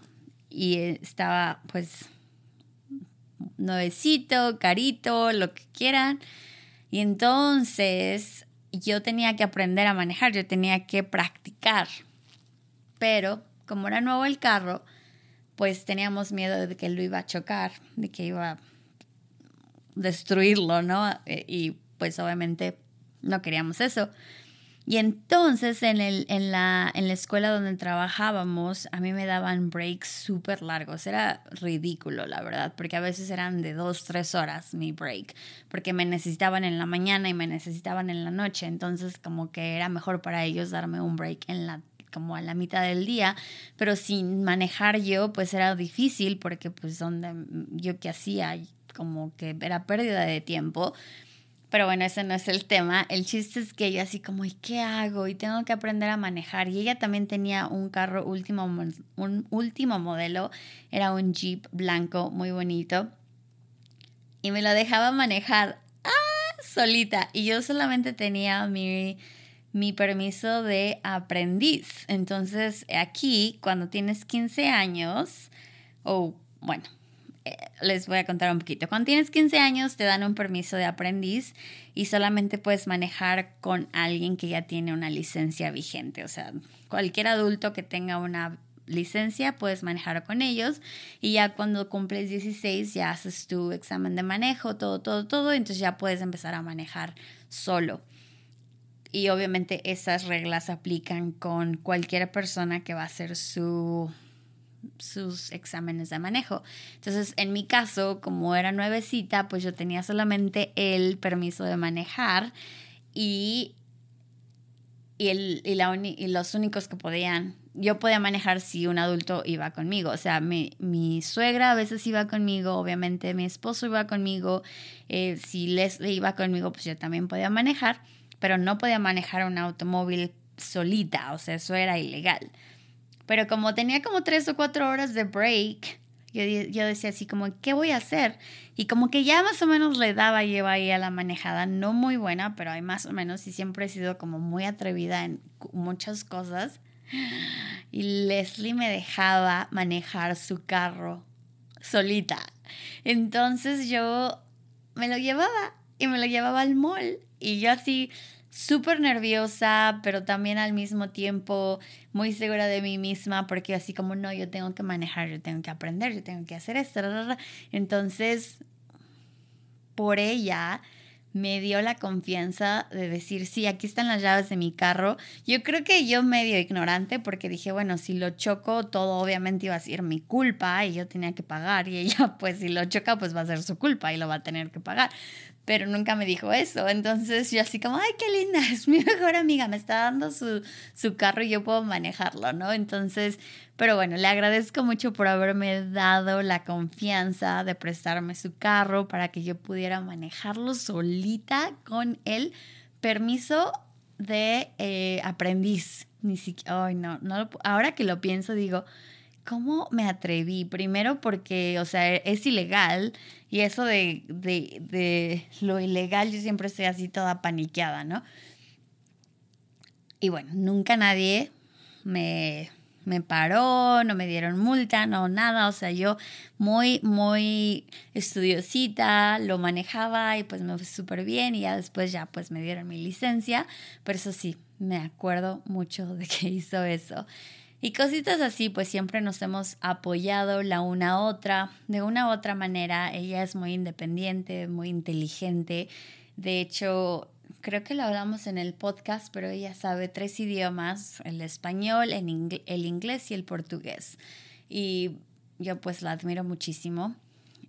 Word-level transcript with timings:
y 0.49 0.77
estaba 1.01 1.61
pues 1.67 2.05
nuevecito, 3.57 4.59
carito, 4.59 5.31
lo 5.33 5.53
que 5.53 5.63
quieran. 5.73 6.19
Y 6.89 6.99
entonces 6.99 8.45
yo 8.73 9.01
tenía 9.01 9.35
que 9.35 9.43
aprender 9.43 9.87
a 9.87 9.93
manejar, 9.93 10.33
yo 10.33 10.45
tenía 10.45 10.85
que 10.85 11.03
practicar. 11.03 11.87
Pero 12.99 13.43
como 13.65 13.87
era 13.87 14.01
nuevo 14.01 14.25
el 14.25 14.39
carro, 14.39 14.83
pues 15.55 15.85
teníamos 15.85 16.31
miedo 16.31 16.67
de 16.67 16.75
que 16.75 16.89
lo 16.89 17.01
iba 17.01 17.19
a 17.19 17.25
chocar, 17.25 17.71
de 17.95 18.09
que 18.09 18.25
iba 18.25 18.51
a 18.51 18.57
destruirlo, 19.95 20.81
¿no? 20.81 21.09
Eh, 21.25 21.45
y 21.47 21.77
pues 21.97 22.17
obviamente 22.19 22.79
no 23.21 23.41
queríamos 23.41 23.79
eso. 23.79 24.09
Y 24.85 24.97
entonces 24.97 25.81
en, 25.81 26.01
el, 26.01 26.25
en, 26.27 26.51
la, 26.51 26.91
en 26.93 27.07
la 27.07 27.13
escuela 27.13 27.51
donde 27.51 27.75
trabajábamos, 27.77 28.89
a 28.91 28.99
mí 28.99 29.13
me 29.13 29.25
daban 29.25 29.69
breaks 29.69 30.09
súper 30.09 30.61
largos. 30.61 31.07
Era 31.07 31.41
ridículo, 31.51 32.25
la 32.27 32.41
verdad, 32.41 32.73
porque 32.75 32.97
a 32.97 32.99
veces 32.99 33.29
eran 33.29 33.61
de 33.61 33.73
dos, 33.73 34.03
tres 34.03 34.35
horas 34.35 34.73
mi 34.73 34.91
break, 34.91 35.35
porque 35.69 35.93
me 35.93 36.05
necesitaban 36.05 36.65
en 36.65 36.77
la 36.77 36.85
mañana 36.85 37.29
y 37.29 37.33
me 37.33 37.47
necesitaban 37.47 38.09
en 38.09 38.25
la 38.25 38.31
noche. 38.31 38.65
Entonces 38.65 39.17
como 39.17 39.51
que 39.51 39.77
era 39.77 39.87
mejor 39.87 40.21
para 40.21 40.43
ellos 40.43 40.69
darme 40.69 40.99
un 40.99 41.15
break 41.15 41.47
en 41.47 41.65
la 41.65 41.81
como 42.11 42.35
a 42.35 42.41
la 42.41 42.53
mitad 42.53 42.83
del 42.83 43.07
día, 43.07 43.35
pero 43.75 43.95
sin 43.95 44.43
manejar 44.43 44.99
yo, 44.99 45.33
pues 45.33 45.53
era 45.55 45.75
difícil 45.75 46.37
porque 46.37 46.69
pues 46.69 46.99
donde 46.99 47.33
yo 47.71 47.99
que 47.99 48.07
hacía, 48.07 48.55
como 48.95 49.35
que 49.35 49.57
era 49.59 49.85
pérdida 49.85 50.21
de 50.21 50.39
tiempo. 50.39 50.93
Pero 51.73 51.87
bueno, 51.87 52.05
ese 52.05 52.23
no 52.23 52.35
es 52.35 52.47
el 52.49 52.65
tema. 52.65 53.03
El 53.09 53.25
chiste 53.25 53.59
es 53.59 53.73
que 53.73 53.87
ella 53.87 54.03
así 54.03 54.19
como, 54.19 54.45
¿y 54.45 54.51
qué 54.51 54.81
hago? 54.81 55.27
Y 55.27 55.33
tengo 55.33 55.65
que 55.65 55.73
aprender 55.73 56.07
a 56.07 56.17
manejar. 56.17 56.67
Y 56.67 56.79
ella 56.79 56.99
también 56.99 57.25
tenía 57.25 57.65
un 57.65 57.89
carro 57.89 58.23
último, 58.23 58.63
un 59.15 59.47
último 59.49 59.97
modelo. 59.97 60.51
Era 60.91 61.13
un 61.13 61.33
Jeep 61.33 61.65
blanco 61.71 62.29
muy 62.29 62.51
bonito. 62.51 63.07
Y 64.43 64.51
me 64.51 64.61
lo 64.61 64.69
dejaba 64.69 65.11
manejar 65.11 65.79
¡ah! 66.03 66.61
solita. 66.61 67.29
Y 67.33 67.45
yo 67.45 67.63
solamente 67.63 68.13
tenía 68.13 68.67
mi, 68.67 69.17
mi 69.71 69.93
permiso 69.93 70.61
de 70.61 70.99
aprendiz. 71.01 72.05
Entonces 72.07 72.85
aquí, 72.95 73.57
cuando 73.61 73.89
tienes 73.89 74.25
15 74.25 74.69
años, 74.69 75.49
o 76.03 76.35
bueno, 76.61 76.83
eh, 76.83 77.02
les 77.81 78.07
voy 78.07 78.17
a 78.17 78.25
contar 78.25 78.51
un 78.51 78.59
poquito. 78.59 78.87
Cuando 78.87 79.05
tienes 79.05 79.29
15 79.29 79.57
años 79.59 79.95
te 79.95 80.03
dan 80.03 80.23
un 80.23 80.35
permiso 80.35 80.77
de 80.77 80.85
aprendiz 80.85 81.53
y 81.93 82.05
solamente 82.05 82.57
puedes 82.57 82.87
manejar 82.87 83.53
con 83.59 83.87
alguien 83.91 84.37
que 84.37 84.47
ya 84.47 84.63
tiene 84.63 84.93
una 84.93 85.09
licencia 85.09 85.71
vigente. 85.71 86.23
O 86.23 86.27
sea, 86.27 86.53
cualquier 86.87 87.27
adulto 87.27 87.73
que 87.73 87.83
tenga 87.83 88.17
una 88.17 88.57
licencia 88.85 89.55
puedes 89.55 89.83
manejar 89.83 90.23
con 90.23 90.41
ellos 90.41 90.81
y 91.21 91.33
ya 91.33 91.55
cuando 91.55 91.89
cumples 91.89 92.29
16 92.29 92.93
ya 92.93 93.11
haces 93.11 93.47
tu 93.47 93.71
examen 93.71 94.15
de 94.15 94.23
manejo, 94.23 94.75
todo, 94.75 95.01
todo, 95.01 95.25
todo, 95.25 95.53
entonces 95.53 95.79
ya 95.79 95.97
puedes 95.97 96.21
empezar 96.21 96.53
a 96.53 96.61
manejar 96.61 97.13
solo. 97.49 98.01
Y 99.11 99.29
obviamente 99.29 99.91
esas 99.91 100.25
reglas 100.25 100.69
aplican 100.69 101.31
con 101.31 101.77
cualquier 101.77 102.31
persona 102.31 102.83
que 102.83 102.95
va 102.95 103.03
a 103.03 103.05
hacer 103.05 103.35
su 103.35 104.11
sus 104.97 105.51
exámenes 105.51 106.09
de 106.09 106.19
manejo. 106.19 106.63
Entonces, 106.95 107.33
en 107.37 107.53
mi 107.53 107.65
caso, 107.65 108.21
como 108.21 108.55
era 108.55 108.71
nuevecita, 108.71 109.47
pues 109.47 109.63
yo 109.63 109.73
tenía 109.73 110.03
solamente 110.03 110.71
el 110.75 111.17
permiso 111.17 111.63
de 111.63 111.77
manejar 111.77 112.53
y, 113.13 113.75
y, 115.17 115.27
el, 115.29 115.61
y, 115.63 115.75
la 115.75 115.95
y 115.95 116.27
los 116.27 116.55
únicos 116.55 116.87
que 116.87 116.95
podían, 116.95 117.55
yo 117.73 117.99
podía 117.99 118.19
manejar 118.19 118.61
si 118.61 118.87
un 118.87 118.99
adulto 118.99 119.43
iba 119.45 119.71
conmigo. 119.71 120.11
O 120.11 120.17
sea, 120.17 120.39
mi, 120.39 120.71
mi 120.79 121.21
suegra 121.21 121.71
a 121.71 121.75
veces 121.75 122.05
iba 122.07 122.27
conmigo, 122.27 122.73
obviamente 122.73 123.33
mi 123.33 123.45
esposo 123.45 123.85
iba 123.85 124.07
conmigo, 124.07 124.63
eh, 125.09 125.37
si 125.37 125.67
Leslie 125.67 126.13
iba 126.13 126.35
conmigo, 126.35 126.71
pues 126.71 126.85
yo 126.85 126.97
también 126.97 127.27
podía 127.27 127.49
manejar, 127.49 128.01
pero 128.39 128.57
no 128.57 128.77
podía 128.77 128.99
manejar 128.99 129.45
un 129.45 129.57
automóvil 129.57 130.33
solita, 130.57 131.33
o 131.33 131.37
sea, 131.37 131.55
eso 131.55 131.75
era 131.75 131.97
ilegal. 131.97 132.51
Pero 133.25 133.47
como 133.47 133.73
tenía 133.73 134.01
como 134.01 134.23
tres 134.23 134.47
o 134.47 134.55
cuatro 134.55 134.89
horas 134.89 135.13
de 135.13 135.23
break, 135.23 135.99
yo, 136.33 136.43
yo, 136.43 136.85
decía 136.85 137.11
así 137.11 137.27
como, 137.27 137.47
¿qué 137.61 137.73
voy 137.73 137.91
a 137.91 137.97
hacer? 137.97 138.39
Y 138.75 138.87
como 138.87 139.11
que 139.11 139.23
ya 139.23 139.43
más 139.43 139.61
o 139.61 139.67
menos 139.67 139.97
le 139.97 140.15
daba 140.15 140.43
lleva 140.43 140.71
ahí 140.71 140.89
a 140.89 140.97
la 140.97 141.11
manejada, 141.11 141.67
no 141.67 141.93
muy 141.93 142.17
buena, 142.17 142.55
pero 142.55 142.71
hay 142.71 142.81
más 142.81 143.05
o 143.05 143.13
menos 143.13 143.45
y 143.45 143.51
siempre 143.51 143.85
he 143.85 143.89
sido 143.89 144.17
como 144.17 144.39
muy 144.39 144.65
atrevida 144.65 145.25
en 145.25 145.41
muchas 145.73 146.23
cosas. 146.23 146.79
Y 147.91 148.25
Leslie 148.27 148.73
me 148.73 148.89
dejaba 148.89 149.67
manejar 149.69 150.35
su 150.35 150.65
carro 150.65 151.23
solita. 151.81 152.39
Entonces 153.03 153.87
yo 153.89 154.39
me 154.95 155.07
lo 155.07 155.17
llevaba 155.17 155.75
y 155.99 156.07
me 156.07 156.17
lo 156.17 156.25
llevaba 156.25 156.61
al 156.61 156.73
mall. 156.73 157.19
Y 157.39 157.59
yo 157.59 157.71
así, 157.71 158.09
súper 158.53 158.99
nerviosa, 158.99 159.99
pero 160.03 160.25
también 160.25 160.59
al 160.59 160.73
mismo 160.73 161.09
tiempo 161.09 161.79
muy 162.11 162.33
segura 162.33 162.67
de 162.67 162.83
mí 162.83 162.99
misma, 162.99 163.47
porque 163.47 163.73
así 163.73 163.95
como 163.95 164.15
no, 164.15 164.31
yo 164.31 164.47
tengo 164.47 164.75
que 164.75 164.83
manejar, 164.83 165.27
yo 165.29 165.41
tengo 165.41 165.63
que 165.63 165.71
aprender, 165.71 166.13
yo 166.13 166.21
tengo 166.21 166.45
que 166.45 166.53
hacer 166.53 166.77
esto. 166.77 167.01
Entonces, 167.71 168.63
por 169.95 170.19
ella 170.19 170.81
me 171.33 171.59
dio 171.59 171.81
la 171.81 171.95
confianza 171.95 172.87
de 172.91 173.09
decir, 173.09 173.45
sí, 173.45 173.65
aquí 173.65 173.87
están 173.87 174.07
las 174.07 174.21
llaves 174.21 174.49
de 174.49 174.55
mi 174.55 174.71
carro. 174.71 175.17
Yo 175.45 175.63
creo 175.63 175.83
que 175.83 176.07
yo 176.07 176.23
medio 176.23 176.59
ignorante 176.59 177.19
porque 177.19 177.49
dije, 177.49 177.71
bueno, 177.71 177.97
si 177.97 178.13
lo 178.13 178.29
choco, 178.31 178.85
todo 178.85 179.19
obviamente 179.19 179.65
iba 179.65 179.75
a 179.75 179.79
ser 179.79 180.03
mi 180.03 180.21
culpa 180.21 180.85
y 180.85 180.93
yo 180.93 181.07
tenía 181.07 181.33
que 181.33 181.43
pagar 181.43 181.87
y 181.87 181.97
ella, 181.97 182.35
pues 182.39 182.59
si 182.59 182.69
lo 182.69 182.85
choca, 182.85 183.17
pues 183.17 183.35
va 183.35 183.41
a 183.41 183.45
ser 183.45 183.63
su 183.63 183.77
culpa 183.77 184.13
y 184.13 184.17
lo 184.17 184.27
va 184.27 184.35
a 184.35 184.43
tener 184.43 184.71
que 184.71 184.79
pagar 184.79 185.09
pero 185.65 185.87
nunca 185.87 186.15
me 186.15 186.25
dijo 186.25 186.51
eso. 186.51 186.87
Entonces 186.87 187.51
yo 187.51 187.61
así 187.61 187.79
como, 187.79 187.97
ay, 187.97 188.11
qué 188.17 188.25
linda, 188.31 188.59
es 188.71 188.87
mi 188.87 188.99
mejor 188.99 189.35
amiga, 189.35 189.67
me 189.67 189.77
está 189.77 189.95
dando 189.95 190.31
su, 190.31 190.61
su 190.93 191.15
carro 191.15 191.43
y 191.43 191.49
yo 191.49 191.63
puedo 191.63 191.83
manejarlo, 191.83 192.53
¿no? 192.53 192.73
Entonces, 192.73 193.39
pero 193.75 193.95
bueno, 193.95 194.17
le 194.17 194.27
agradezco 194.27 194.83
mucho 194.83 195.13
por 195.13 195.27
haberme 195.27 195.83
dado 195.89 196.43
la 196.43 196.63
confianza 196.63 197.63
de 197.63 197.73
prestarme 197.73 198.35
su 198.35 198.55
carro 198.55 199.07
para 199.07 199.29
que 199.29 199.43
yo 199.43 199.57
pudiera 199.57 199.99
manejarlo 199.99 200.75
solita 200.75 201.73
con 201.83 202.19
el 202.25 202.53
permiso 203.01 203.71
de 204.19 204.69
eh, 204.77 205.21
aprendiz. 205.23 206.07
Ni 206.21 206.37
siquiera, 206.37 206.85
ay, 206.85 206.95
no, 206.95 207.17
no, 207.21 207.49
ahora 207.63 207.95
que 207.95 208.03
lo 208.03 208.21
pienso 208.21 208.53
digo, 208.53 208.85
¿cómo 209.43 209.87
me 209.91 210.07
atreví? 210.07 210.65
Primero 210.65 211.19
porque, 211.19 211.79
o 211.79 211.85
sea, 211.85 212.15
es 212.15 212.45
ilegal 212.45 213.13
y 213.49 213.61
eso 213.61 213.83
de, 213.83 214.23
de, 214.27 214.77
de, 214.81 215.47
lo 215.61 215.79
ilegal 215.79 216.31
yo 216.31 216.39
siempre 216.39 216.67
estoy 216.67 216.85
así 216.85 217.09
toda 217.09 217.41
paniqueada, 217.41 218.03
¿no? 218.03 218.23
Y 220.19 220.29
bueno, 220.29 220.51
nunca 220.53 220.95
nadie 220.95 221.51
me, 222.05 222.69
me 223.05 223.21
paró, 223.21 224.03
no 224.03 224.15
me 224.15 224.27
dieron 224.27 224.59
multa, 224.59 225.05
no 225.05 225.27
nada, 225.27 225.67
o 225.67 225.71
sea, 225.71 225.91
yo 225.91 226.17
muy, 226.57 226.99
muy 227.03 227.85
estudiosita, 228.13 229.39
lo 229.39 229.57
manejaba 229.57 230.37
y 230.37 230.43
pues 230.43 230.61
me 230.61 230.77
fue 230.77 230.85
súper 230.85 231.25
bien 231.25 231.55
y 231.55 231.61
ya 231.61 231.75
después 231.75 232.11
ya 232.11 232.25
pues 232.25 232.51
me 232.51 232.61
dieron 232.61 232.87
mi 232.87 233.03
licencia, 233.03 233.67
pero 234.03 234.17
eso 234.17 234.31
sí, 234.31 234.57
me 234.79 234.97
acuerdo 234.97 235.61
mucho 235.65 236.05
de 236.15 236.27
que 236.27 236.49
hizo 236.49 236.83
eso. 236.83 237.25
Y 237.81 237.91
cositas 237.91 238.39
así, 238.39 238.69
pues 238.69 238.87
siempre 238.87 239.19
nos 239.19 239.41
hemos 239.41 239.75
apoyado 239.81 240.63
la 240.63 240.79
una 240.79 241.09
a 241.09 241.19
otra. 241.19 241.69
De 241.89 242.01
una 242.01 242.29
u 242.29 242.31
otra 242.31 242.55
manera, 242.55 243.13
ella 243.13 243.43
es 243.43 243.57
muy 243.57 243.73
independiente, 243.73 244.69
muy 244.69 244.87
inteligente. 244.87 245.89
De 246.37 246.61
hecho, 246.61 247.32
creo 247.63 247.83
que 247.83 247.95
lo 247.95 248.03
hablamos 248.03 248.45
en 248.45 248.59
el 248.59 248.75
podcast, 248.75 249.33
pero 249.33 249.49
ella 249.49 249.73
sabe 249.73 250.07
tres 250.07 250.39
idiomas, 250.39 251.21
el 251.25 251.41
español, 251.41 252.13
el 252.13 252.85
inglés 252.85 253.31
y 253.31 253.33
el 253.33 253.43
portugués. 253.43 254.19
Y 254.69 255.17
yo 255.57 255.81
pues 255.81 256.03
la 256.03 256.11
admiro 256.11 256.43
muchísimo 256.43 257.15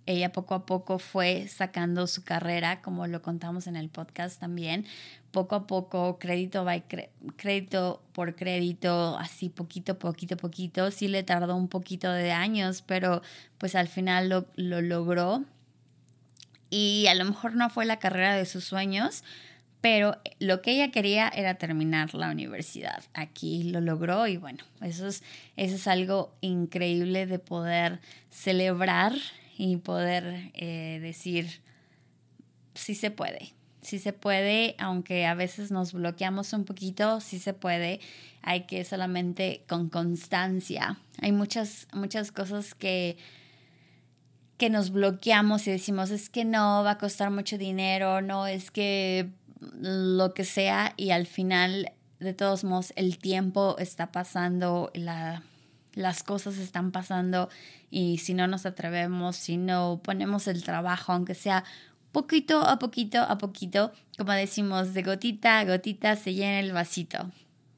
ella 0.05 0.31
poco 0.31 0.53
a 0.53 0.65
poco 0.65 0.99
fue 0.99 1.47
sacando 1.47 2.05
su 2.05 2.23
carrera, 2.23 2.81
como 2.81 3.07
lo 3.07 3.21
contamos 3.21 3.65
en 3.65 3.75
el 3.75 3.89
podcast 3.89 4.39
también, 4.39 4.85
poco 5.31 5.55
a 5.55 5.67
poco, 5.67 6.19
crédito, 6.19 6.63
by 6.63 6.83
crédito 7.35 8.03
por 8.13 8.35
crédito, 8.35 9.17
así 9.17 9.49
poquito, 9.49 9.97
poquito, 9.97 10.37
poquito. 10.37 10.91
Sí 10.91 11.07
le 11.07 11.23
tardó 11.23 11.55
un 11.55 11.67
poquito 11.67 12.11
de 12.11 12.31
años, 12.31 12.83
pero 12.83 13.21
pues 13.57 13.75
al 13.75 13.87
final 13.87 14.29
lo, 14.29 14.45
lo 14.55 14.81
logró. 14.81 15.43
Y 16.69 17.07
a 17.07 17.15
lo 17.15 17.25
mejor 17.25 17.55
no 17.55 17.69
fue 17.69 17.85
la 17.85 17.97
carrera 17.97 18.35
de 18.35 18.45
sus 18.45 18.63
sueños, 18.63 19.23
pero 19.85 20.17
lo 20.39 20.63
que 20.63 20.71
ella 20.71 20.89
quería 20.89 21.27
era 21.27 21.59
terminar 21.59 22.15
la 22.15 22.31
universidad. 22.31 23.03
Aquí 23.13 23.65
lo 23.65 23.81
logró 23.81 24.25
y 24.25 24.35
bueno, 24.35 24.63
eso 24.81 25.05
es, 25.05 25.21
eso 25.57 25.75
es 25.75 25.87
algo 25.87 26.33
increíble 26.41 27.27
de 27.27 27.37
poder 27.37 27.99
celebrar 28.31 29.13
y 29.59 29.77
poder 29.77 30.49
eh, 30.55 30.97
decir, 31.03 31.61
sí 32.73 32.95
se 32.95 33.11
puede, 33.11 33.53
sí 33.81 33.99
se 33.99 34.11
puede, 34.11 34.73
aunque 34.79 35.27
a 35.27 35.35
veces 35.35 35.69
nos 35.69 35.93
bloqueamos 35.93 36.51
un 36.53 36.65
poquito, 36.65 37.21
sí 37.21 37.37
se 37.37 37.53
puede, 37.53 37.99
hay 38.41 38.61
que 38.61 38.85
solamente 38.85 39.65
con 39.67 39.89
constancia. 39.89 40.97
Hay 41.21 41.31
muchas, 41.31 41.87
muchas 41.93 42.31
cosas 42.31 42.73
que, 42.73 43.17
que 44.57 44.71
nos 44.71 44.89
bloqueamos 44.89 45.67
y 45.67 45.71
decimos, 45.71 46.09
es 46.09 46.31
que 46.31 46.43
no, 46.43 46.83
va 46.83 46.91
a 46.93 46.97
costar 46.97 47.29
mucho 47.29 47.59
dinero, 47.59 48.23
no, 48.23 48.47
es 48.47 48.71
que 48.71 49.29
lo 49.73 50.33
que 50.33 50.45
sea, 50.45 50.93
y 50.97 51.11
al 51.11 51.27
final, 51.27 51.91
de 52.19 52.33
todos 52.33 52.63
modos, 52.63 52.93
el 52.95 53.17
tiempo 53.17 53.75
está 53.79 54.11
pasando, 54.11 54.91
la 54.93 55.43
las 55.95 56.23
cosas 56.23 56.57
están 56.57 56.91
pasando 56.91 57.49
y 57.89 58.19
si 58.19 58.33
no 58.33 58.47
nos 58.47 58.65
atrevemos, 58.65 59.37
si 59.37 59.57
no 59.57 60.01
ponemos 60.03 60.47
el 60.47 60.63
trabajo, 60.63 61.13
aunque 61.13 61.33
sea 61.33 61.63
poquito 62.11 62.61
a 62.61 62.77
poquito 62.79 63.21
a 63.21 63.37
poquito, 63.37 63.91
como 64.17 64.33
decimos, 64.33 64.93
de 64.93 65.03
gotita 65.03 65.59
a 65.59 65.65
gotita 65.65 66.15
se 66.15 66.33
llena 66.33 66.59
el 66.59 66.73
vasito. 66.73 67.31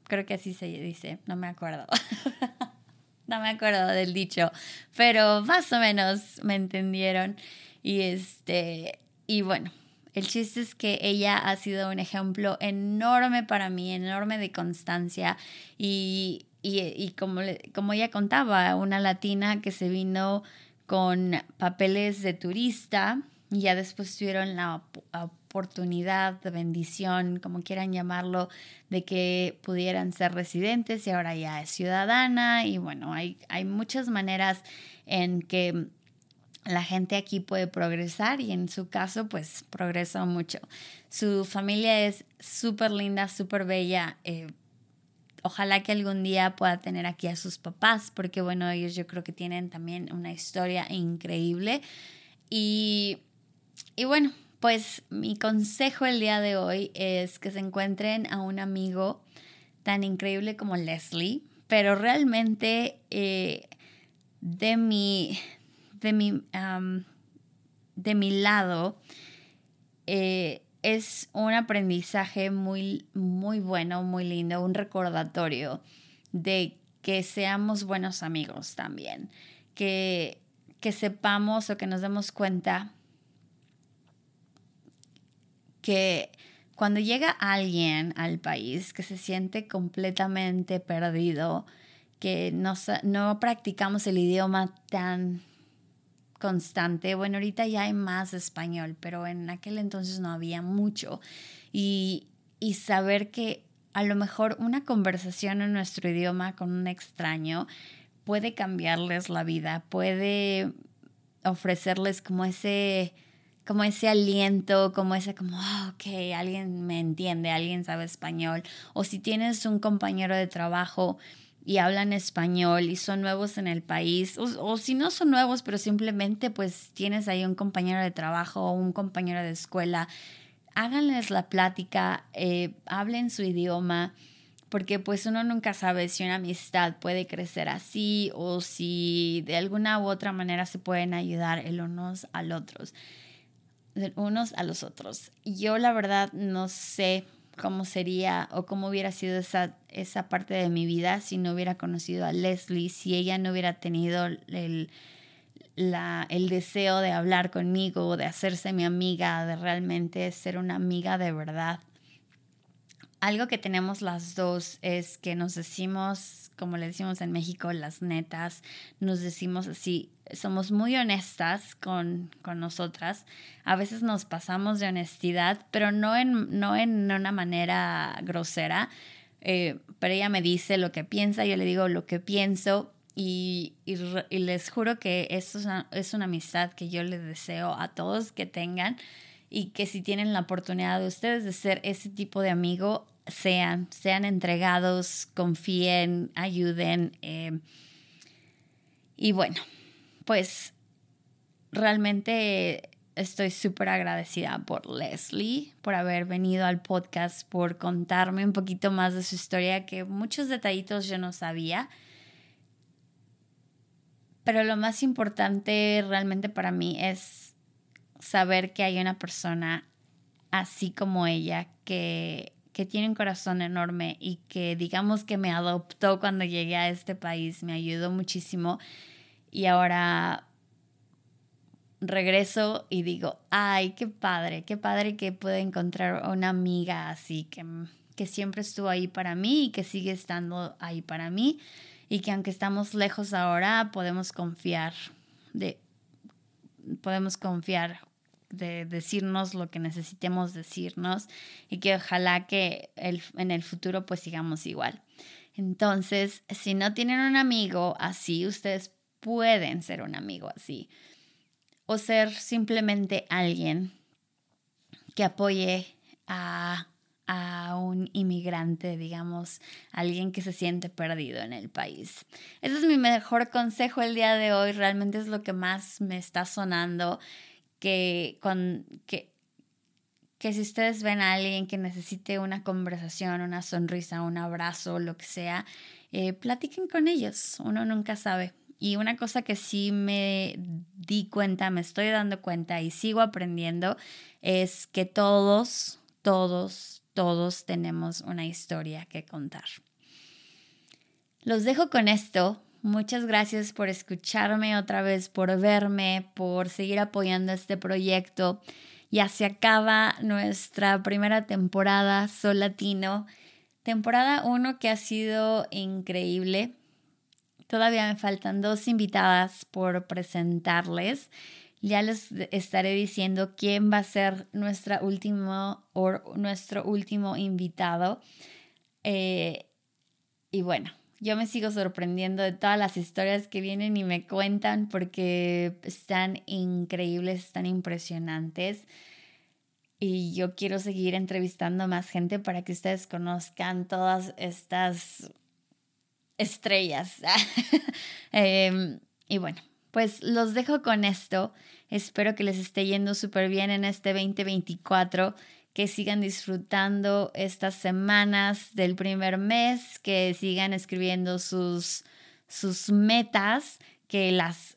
Creo 0.04 0.26
que 0.26 0.34
así 0.34 0.52
se 0.54 0.66
dice, 0.66 1.18
no 1.26 1.36
me 1.36 1.46
acuerdo. 1.46 1.86
no 3.26 3.40
me 3.40 3.50
acuerdo 3.50 3.86
del 3.88 4.12
dicho, 4.12 4.50
pero 4.96 5.42
más 5.42 5.72
o 5.72 5.78
menos 5.78 6.42
me 6.42 6.56
entendieron. 6.56 7.36
Y 7.82 8.00
este, 8.00 8.98
y 9.26 9.42
bueno, 9.42 9.70
el 10.18 10.26
chiste 10.26 10.60
es 10.60 10.74
que 10.74 10.98
ella 11.02 11.38
ha 11.38 11.56
sido 11.56 11.90
un 11.90 11.98
ejemplo 11.98 12.56
enorme 12.60 13.42
para 13.42 13.70
mí, 13.70 13.92
enorme 13.92 14.38
de 14.38 14.52
constancia 14.52 15.36
y, 15.78 16.46
y, 16.62 17.10
como, 17.18 17.40
como 17.74 17.92
ella 17.92 18.10
contaba, 18.10 18.74
una 18.76 19.00
latina 19.00 19.62
que 19.62 19.70
se 19.70 19.88
vino 19.88 20.42
con 20.86 21.32
papeles 21.56 22.22
de 22.22 22.34
turista 22.34 23.22
y 23.50 23.60
ya 23.60 23.74
después 23.74 24.16
tuvieron 24.16 24.56
la 24.56 24.82
oportunidad, 25.12 26.34
de 26.42 26.50
bendición, 26.50 27.38
como 27.38 27.62
quieran 27.62 27.92
llamarlo, 27.92 28.48
de 28.90 29.04
que 29.04 29.58
pudieran 29.62 30.12
ser 30.12 30.34
residentes 30.34 31.06
y 31.06 31.10
ahora 31.10 31.34
ya 31.34 31.62
es 31.62 31.70
ciudadana 31.70 32.66
y 32.66 32.76
bueno, 32.76 33.14
hay, 33.14 33.38
hay 33.48 33.64
muchas 33.64 34.08
maneras 34.08 34.62
en 35.06 35.40
que 35.40 35.86
la 36.68 36.82
gente 36.82 37.16
aquí 37.16 37.40
puede 37.40 37.66
progresar 37.66 38.40
y 38.40 38.52
en 38.52 38.68
su 38.68 38.88
caso 38.88 39.26
pues 39.28 39.64
progresó 39.70 40.26
mucho. 40.26 40.58
Su 41.08 41.46
familia 41.46 42.06
es 42.06 42.24
súper 42.38 42.90
linda, 42.90 43.26
súper 43.28 43.64
bella. 43.64 44.18
Eh, 44.24 44.48
ojalá 45.42 45.82
que 45.82 45.92
algún 45.92 46.22
día 46.22 46.56
pueda 46.56 46.78
tener 46.78 47.06
aquí 47.06 47.26
a 47.26 47.36
sus 47.36 47.56
papás 47.56 48.12
porque 48.14 48.42
bueno, 48.42 48.68
ellos 48.70 48.94
yo 48.94 49.06
creo 49.06 49.24
que 49.24 49.32
tienen 49.32 49.70
también 49.70 50.12
una 50.12 50.30
historia 50.30 50.86
increíble. 50.90 51.80
Y, 52.50 53.18
y 53.96 54.04
bueno, 54.04 54.32
pues 54.60 55.02
mi 55.08 55.36
consejo 55.36 56.04
el 56.04 56.20
día 56.20 56.40
de 56.40 56.56
hoy 56.56 56.90
es 56.92 57.38
que 57.38 57.50
se 57.50 57.60
encuentren 57.60 58.30
a 58.30 58.42
un 58.42 58.58
amigo 58.58 59.22
tan 59.84 60.04
increíble 60.04 60.54
como 60.54 60.76
Leslie, 60.76 61.40
pero 61.66 61.94
realmente 61.94 62.98
eh, 63.10 63.68
de 64.42 64.76
mi 64.76 65.38
de 66.00 66.12
mi, 66.12 66.42
de 67.96 68.14
mi 68.14 68.40
lado, 68.40 68.96
eh, 70.06 70.62
es 70.82 71.28
un 71.32 71.52
aprendizaje 71.52 72.50
muy, 72.50 73.06
muy 73.14 73.60
bueno, 73.60 74.02
muy 74.02 74.24
lindo, 74.24 74.62
un 74.62 74.74
recordatorio 74.74 75.80
de 76.32 76.76
que 77.02 77.22
seamos 77.22 77.84
buenos 77.84 78.22
amigos 78.22 78.74
también, 78.74 79.30
que, 79.74 80.40
que 80.80 80.92
sepamos 80.92 81.70
o 81.70 81.76
que 81.76 81.86
nos 81.86 82.00
demos 82.00 82.32
cuenta 82.32 82.92
que 85.82 86.30
cuando 86.76 87.00
llega 87.00 87.30
alguien 87.30 88.14
al 88.16 88.38
país 88.38 88.92
que 88.92 89.02
se 89.02 89.18
siente 89.18 89.66
completamente 89.66 90.80
perdido, 90.80 91.66
que 92.20 92.52
no, 92.52 92.74
no 93.02 93.40
practicamos 93.40 94.06
el 94.06 94.18
idioma 94.18 94.74
tan 94.90 95.40
constante. 96.38 97.14
Bueno, 97.14 97.36
ahorita 97.36 97.66
ya 97.66 97.82
hay 97.82 97.92
más 97.92 98.34
español, 98.34 98.96
pero 98.98 99.26
en 99.26 99.50
aquel 99.50 99.78
entonces 99.78 100.20
no 100.20 100.30
había 100.30 100.62
mucho. 100.62 101.20
Y, 101.72 102.28
y 102.60 102.74
saber 102.74 103.30
que 103.30 103.64
a 103.92 104.02
lo 104.02 104.14
mejor 104.14 104.56
una 104.58 104.84
conversación 104.84 105.60
en 105.62 105.72
nuestro 105.72 106.08
idioma 106.08 106.54
con 106.54 106.72
un 106.72 106.86
extraño 106.86 107.66
puede 108.24 108.54
cambiarles 108.54 109.28
la 109.28 109.42
vida, 109.42 109.84
puede 109.88 110.72
ofrecerles 111.44 112.22
como 112.22 112.44
ese 112.44 113.14
como 113.66 113.84
ese 113.84 114.08
aliento, 114.08 114.94
como 114.94 115.14
ese 115.14 115.34
como, 115.34 115.58
oh, 115.58 115.88
ok, 115.90 116.32
alguien 116.34 116.86
me 116.86 117.00
entiende, 117.00 117.50
alguien 117.50 117.84
sabe 117.84 118.04
español. 118.04 118.62
O 118.94 119.04
si 119.04 119.18
tienes 119.18 119.66
un 119.66 119.78
compañero 119.78 120.34
de 120.34 120.46
trabajo 120.46 121.18
y 121.68 121.76
hablan 121.76 122.14
español 122.14 122.84
y 122.84 122.96
son 122.96 123.20
nuevos 123.20 123.58
en 123.58 123.66
el 123.66 123.82
país, 123.82 124.38
o, 124.38 124.78
si 124.78 124.94
no 124.94 125.10
son 125.10 125.30
nuevos, 125.30 125.60
pero 125.60 125.76
simplemente 125.76 126.48
pues 126.48 126.92
tienes 126.94 127.28
ahí 127.28 127.44
un 127.44 127.54
compañero 127.54 128.00
de 128.00 128.10
trabajo 128.10 128.70
o 128.70 128.72
un 128.72 128.94
compañero 128.94 129.42
de 129.42 129.50
escuela, 129.50 130.08
háganles 130.74 131.30
la 131.30 131.50
plática, 131.50 132.24
eh, 132.32 132.72
hablen 132.86 133.28
su 133.28 133.42
idioma, 133.42 134.14
porque 134.70 134.98
pues 134.98 135.26
uno 135.26 135.44
nunca 135.44 135.74
sabe 135.74 136.08
si 136.08 136.24
una 136.24 136.36
amistad 136.36 136.96
puede 137.00 137.26
crecer 137.26 137.68
así 137.68 138.30
o 138.34 138.62
si 138.62 139.42
de 139.44 139.58
alguna 139.58 139.98
u 139.98 140.06
otra 140.06 140.32
manera 140.32 140.64
se 140.64 140.78
pueden 140.78 141.12
ayudar 141.12 141.58
el 141.58 141.82
unos 141.82 142.28
al 142.32 142.52
otros, 142.52 142.94
unos 144.14 144.54
a 144.54 144.62
los 144.62 144.82
otros. 144.82 145.32
Yo 145.44 145.76
la 145.76 145.92
verdad 145.92 146.32
no 146.32 146.68
sé 146.68 147.26
cómo 147.58 147.84
sería 147.84 148.48
o 148.50 148.64
cómo 148.64 148.88
hubiera 148.88 149.12
sido 149.12 149.38
esa, 149.38 149.76
esa 149.90 150.30
parte 150.30 150.54
de 150.54 150.70
mi 150.70 150.86
vida 150.86 151.20
si 151.20 151.36
no 151.36 151.52
hubiera 151.52 151.76
conocido 151.76 152.24
a 152.24 152.32
Leslie, 152.32 152.88
si 152.88 153.14
ella 153.14 153.36
no 153.36 153.50
hubiera 153.50 153.74
tenido 153.74 154.24
el, 154.24 154.90
el 155.76 156.48
deseo 156.48 157.00
de 157.00 157.12
hablar 157.12 157.50
conmigo, 157.50 158.16
de 158.16 158.24
hacerse 158.24 158.72
mi 158.72 158.84
amiga, 158.84 159.44
de 159.44 159.56
realmente 159.56 160.32
ser 160.32 160.56
una 160.56 160.76
amiga 160.76 161.18
de 161.18 161.32
verdad. 161.32 161.80
Algo 163.20 163.48
que 163.48 163.58
tenemos 163.58 164.00
las 164.00 164.36
dos 164.36 164.78
es 164.80 165.18
que 165.18 165.34
nos 165.34 165.54
decimos, 165.54 166.52
como 166.56 166.76
le 166.76 166.86
decimos 166.86 167.20
en 167.20 167.32
México, 167.32 167.72
las 167.72 168.00
netas, 168.00 168.62
nos 169.00 169.20
decimos 169.20 169.66
así, 169.66 170.10
somos 170.32 170.70
muy 170.70 170.96
honestas 170.96 171.74
con, 171.74 172.30
con 172.42 172.60
nosotras. 172.60 173.26
A 173.64 173.76
veces 173.76 174.02
nos 174.02 174.24
pasamos 174.24 174.80
de 174.80 174.88
honestidad, 174.88 175.66
pero 175.70 175.92
no 175.92 176.16
en, 176.16 176.58
no 176.58 176.76
en 176.76 177.10
una 177.10 177.32
manera 177.32 178.18
grosera. 178.22 178.90
Eh, 179.40 179.78
pero 179.98 180.14
ella 180.14 180.28
me 180.28 180.42
dice 180.42 180.78
lo 180.78 180.92
que 180.92 181.04
piensa, 181.04 181.44
yo 181.44 181.56
le 181.56 181.64
digo 181.64 181.88
lo 181.88 182.06
que 182.06 182.18
pienso 182.18 182.92
y, 183.14 183.74
y, 183.84 183.96
les 184.38 184.70
juro 184.70 184.98
que 184.98 185.26
esto 185.30 185.58
es 185.58 185.64
una, 185.64 185.86
es 185.90 186.14
una 186.14 186.26
amistad 186.26 186.72
que 186.72 186.88
yo 186.88 187.02
les 187.02 187.22
deseo 187.24 187.72
a 187.72 187.88
todos 187.88 188.30
que 188.30 188.46
tengan 188.46 188.96
y 189.50 189.66
que 189.70 189.86
si 189.86 190.02
tienen 190.02 190.32
la 190.32 190.40
oportunidad 190.40 191.00
de 191.00 191.06
ustedes 191.06 191.44
de 191.44 191.52
ser 191.52 191.80
ese 191.82 192.10
tipo 192.10 192.42
de 192.42 192.50
amigo, 192.50 193.06
sean, 193.26 193.88
sean 193.90 194.24
entregados, 194.24 195.26
confíen, 195.34 196.30
ayuden. 196.34 197.16
Eh, 197.22 197.58
y 199.16 199.32
bueno, 199.32 199.56
pues 200.28 200.74
realmente 201.72 202.90
estoy 203.14 203.50
súper 203.50 203.88
agradecida 203.88 204.58
por 204.66 204.84
Leslie, 204.84 205.72
por 205.80 205.94
haber 205.94 206.26
venido 206.26 206.66
al 206.66 206.82
podcast, 206.82 207.48
por 207.48 207.78
contarme 207.78 208.44
un 208.44 208.52
poquito 208.52 208.90
más 208.90 209.14
de 209.14 209.22
su 209.22 209.36
historia, 209.36 209.86
que 209.86 210.04
muchos 210.04 210.50
detallitos 210.50 211.06
yo 211.06 211.16
no 211.16 211.32
sabía. 211.32 211.88
Pero 214.44 214.64
lo 214.64 214.76
más 214.76 215.02
importante 215.02 216.04
realmente 216.06 216.50
para 216.50 216.72
mí 216.72 216.98
es 217.00 217.54
saber 218.20 218.74
que 218.74 218.82
hay 218.82 219.00
una 219.00 219.18
persona 219.18 219.88
así 220.50 220.90
como 220.90 221.26
ella 221.26 221.68
que, 221.86 222.52
que 222.74 222.84
tiene 222.84 223.08
un 223.08 223.14
corazón 223.14 223.62
enorme 223.62 224.18
y 224.20 224.40
que 224.48 224.76
digamos 224.76 225.24
que 225.24 225.38
me 225.38 225.52
adoptó 225.52 226.20
cuando 226.20 226.44
llegué 226.44 226.76
a 226.76 226.90
este 226.90 227.14
país, 227.14 227.62
me 227.62 227.72
ayudó 227.72 228.10
muchísimo 228.10 228.78
y 229.50 229.66
ahora 229.66 230.48
regreso 232.00 232.86
y 232.90 233.02
digo, 233.02 233.38
ay, 233.50 233.90
qué 233.90 234.06
padre, 234.06 234.62
qué 234.62 234.76
padre 234.76 235.16
que 235.16 235.32
pueda 235.32 235.58
encontrar 235.58 236.28
una 236.28 236.50
amiga 236.50 237.10
así, 237.10 237.44
que, 237.44 237.64
que 238.14 238.26
siempre 238.26 238.62
estuvo 238.62 238.88
ahí 238.88 239.08
para 239.08 239.34
mí 239.34 239.66
y 239.66 239.70
que 239.70 239.84
sigue 239.84 240.12
estando 240.12 240.76
ahí 240.78 241.02
para 241.02 241.30
mí 241.30 241.58
y 242.08 242.20
que 242.20 242.30
aunque 242.30 242.50
estamos 242.50 242.94
lejos 242.94 243.34
ahora, 243.34 243.90
podemos 243.92 244.32
confiar 244.32 244.94
de, 245.52 245.78
podemos 247.02 247.36
confiar 247.36 248.00
de 248.50 248.86
decirnos 248.86 249.54
lo 249.54 249.70
que 249.70 249.78
necesitemos 249.78 250.54
decirnos 250.54 251.28
y 251.68 251.78
que 251.78 251.96
ojalá 251.96 252.46
que 252.46 252.90
el, 252.96 253.22
en 253.36 253.50
el 253.50 253.62
futuro 253.62 254.06
pues 254.06 254.20
sigamos 254.20 254.66
igual. 254.66 255.02
Entonces, 255.54 256.44
si 256.48 256.74
no 256.74 256.94
tienen 256.94 257.20
un 257.20 257.36
amigo 257.36 257.96
así, 257.98 258.46
ustedes 258.46 258.92
pueden 259.20 259.82
ser 259.82 260.02
un 260.02 260.14
amigo 260.14 260.50
así. 260.54 260.88
O 261.86 261.98
ser 261.98 262.30
simplemente 262.30 263.24
alguien 263.28 263.92
que 265.14 265.24
apoye 265.24 265.86
a, 266.26 266.86
un 267.76 268.08
inmigrante, 268.12 268.96
digamos, 268.96 269.60
alguien 269.92 270.32
que 270.32 270.40
se 270.40 270.52
siente 270.52 270.88
perdido 270.88 271.40
en 271.40 271.52
el 271.52 271.68
país. 271.68 272.24
Ese 272.62 272.78
es 272.78 272.84
mi 272.84 272.96
mejor 272.96 273.50
consejo 273.50 274.00
el 274.00 274.14
día 274.14 274.34
de 274.34 274.52
hoy, 274.52 274.72
realmente 274.72 275.18
es 275.18 275.26
lo 275.26 275.42
que 275.42 275.52
más 275.52 276.00
me 276.00 276.16
está 276.16 276.44
sonando, 276.44 277.18
que, 277.80 278.38
con, 278.40 278.86
que, 279.06 279.30
que 280.38 280.52
si 280.52 280.62
ustedes 280.62 281.02
ven 281.02 281.20
a 281.20 281.34
alguien 281.34 281.66
que 281.66 281.76
necesite 281.76 282.38
una 282.38 282.62
conversación, 282.62 283.40
una 283.42 283.60
sonrisa, 283.60 284.22
un 284.22 284.38
abrazo, 284.38 284.98
lo 284.98 285.16
que 285.16 285.26
sea, 285.26 285.66
eh, 286.12 286.32
platiquen 286.32 286.88
con 286.88 287.08
ellos, 287.08 287.58
uno 287.60 287.84
nunca 287.84 288.16
sabe. 288.16 288.54
Y 288.78 288.96
una 288.96 289.16
cosa 289.16 289.42
que 289.42 289.56
sí 289.56 289.90
me 289.90 290.54
di 290.96 291.28
cuenta, 291.28 291.70
me 291.70 291.80
estoy 291.80 292.08
dando 292.08 292.40
cuenta 292.40 292.80
y 292.80 292.90
sigo 292.90 293.20
aprendiendo 293.20 293.96
es 294.40 294.86
que 294.86 295.04
todos, 295.04 295.98
todos, 296.22 297.02
todos 297.12 297.64
tenemos 297.64 298.20
una 298.20 298.46
historia 298.46 299.06
que 299.06 299.24
contar. 299.24 299.64
Los 301.42 301.64
dejo 301.64 301.90
con 301.90 302.08
esto. 302.08 302.62
Muchas 302.82 303.26
gracias 303.26 303.72
por 303.72 303.88
escucharme 303.88 304.76
otra 304.76 305.02
vez, 305.02 305.28
por 305.28 305.58
verme, 305.58 306.30
por 306.34 306.68
seguir 306.68 307.00
apoyando 307.00 307.52
este 307.52 307.76
proyecto. 307.76 308.60
Ya 309.10 309.28
se 309.28 309.44
acaba 309.44 310.14
nuestra 310.22 311.02
primera 311.02 311.46
temporada 311.46 312.28
Sol 312.28 312.60
Latino. 312.60 313.26
Temporada 313.82 314.44
1 314.44 314.78
que 314.78 314.90
ha 314.90 314.96
sido 314.96 315.66
increíble. 315.70 316.74
Todavía 317.68 318.08
me 318.08 318.18
faltan 318.18 318.62
dos 318.62 318.88
invitadas 318.88 319.66
por 319.66 320.06
presentarles. 320.06 321.30
Ya 321.80 322.02
les 322.02 322.32
estaré 322.50 322.94
diciendo 322.94 323.54
quién 323.56 323.92
va 323.92 323.98
a 323.98 324.04
ser 324.04 324.48
nuestra 324.52 325.00
último, 325.02 325.86
o 325.92 326.34
nuestro 326.34 326.82
último 326.82 327.36
invitado. 327.36 328.20
Eh, 329.04 329.66
y 330.50 330.62
bueno, 330.62 330.90
yo 331.20 331.36
me 331.36 331.46
sigo 331.46 331.70
sorprendiendo 331.70 332.42
de 332.42 332.52
todas 332.52 332.78
las 332.78 332.96
historias 332.96 333.48
que 333.48 333.60
vienen 333.60 333.96
y 333.98 334.02
me 334.02 334.26
cuentan 334.26 334.88
porque 334.88 335.78
están 335.82 336.42
increíbles, 336.46 337.40
están 337.40 337.66
impresionantes. 337.66 338.86
Y 340.00 340.32
yo 340.34 340.54
quiero 340.54 340.78
seguir 340.78 341.14
entrevistando 341.14 341.86
más 341.86 342.08
gente 342.08 342.38
para 342.38 342.62
que 342.62 342.72
ustedes 342.72 343.06
conozcan 343.06 343.86
todas 343.86 344.32
estas 344.38 345.32
estrellas. 346.38 347.16
Em, 348.32 349.00
y 349.26 349.38
bueno, 349.38 349.60
pues 349.90 350.22
los 350.22 350.54
dejo 350.54 350.82
con 350.82 351.04
esto. 351.04 351.52
Espero 351.88 352.34
que 352.34 352.44
les 352.44 352.58
esté 352.58 352.86
yendo 352.86 353.14
súper 353.14 353.48
bien 353.48 353.70
en 353.70 353.84
este 353.84 354.12
2024 354.12 355.34
que 355.72 355.86
sigan 355.86 356.20
disfrutando 356.20 357.30
estas 357.34 357.74
semanas 357.74 358.74
del 358.74 358.96
primer 358.96 359.38
mes, 359.38 359.98
que 360.00 360.34
sigan 360.34 360.72
escribiendo 360.72 361.38
sus, 361.38 362.04
sus 362.48 362.90
metas, 362.90 363.78
que 364.08 364.32
las 364.32 364.76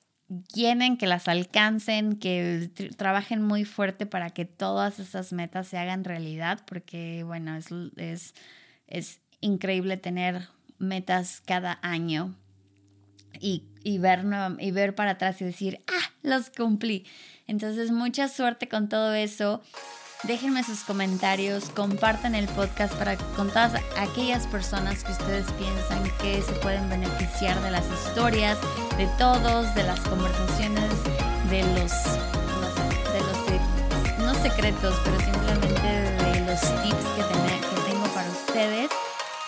llenen, 0.54 0.98
que 0.98 1.08
las 1.08 1.28
alcancen, 1.28 2.18
que 2.18 2.70
trabajen 2.98 3.42
muy 3.42 3.66
fuerte 3.66 4.06
para 4.06 4.30
que 4.30 4.46
todas 4.46 5.00
esas 5.00 5.34
metas 5.34 5.68
se 5.68 5.78
hagan 5.78 6.04
realidad, 6.04 6.64
porque 6.66 7.24
bueno, 7.24 7.56
es, 7.56 7.70
es, 7.98 8.34
es 8.88 9.22
increíble 9.40 9.98
tener 9.98 10.48
metas 10.82 11.42
cada 11.46 11.80
año 11.82 12.36
y, 13.40 13.66
y, 13.84 13.98
ver, 13.98 14.26
y 14.60 14.72
ver 14.72 14.96
para 14.96 15.12
atrás 15.12 15.42
y 15.42 15.46
decir, 15.46 15.82
ah, 15.88 16.12
los 16.22 16.50
cumplí. 16.50 17.06
Entonces, 17.48 17.92
mucha 17.92 18.28
suerte 18.28 18.68
con 18.68 18.90
todo 18.90 19.14
eso. 19.14 19.62
Déjenme 20.24 20.64
sus 20.64 20.82
comentarios, 20.82 21.72
compartan 21.72 22.36
el 22.36 22.48
podcast 22.50 22.94
para 22.94 23.18
con 23.36 23.48
todas 23.48 23.74
aquellas 23.98 24.46
personas 24.46 25.04
que 25.04 25.14
ustedes 25.14 25.52
piensan 25.54 26.04
que 26.22 26.44
se 26.44 26.54
pueden 26.62 26.88
beneficiar 26.90 27.60
de 27.64 27.72
las 27.72 27.84
historias, 27.92 28.60
de 28.98 29.08
todos, 29.18 29.74
de 29.74 29.84
las 29.84 30.00
conversaciones, 30.02 30.92
de 31.50 31.64
los, 31.74 31.92
de 33.12 33.20
los 33.20 33.42
no 34.20 34.34
secretos, 34.36 34.96
pero 35.04 35.20
simplemente 35.20 35.82
de 35.82 36.46
los 36.46 36.62
tips 36.62 37.06
que, 37.16 37.24
que 37.24 37.92
tengo 37.92 38.06
para 38.14 38.30
ustedes. 38.30 38.92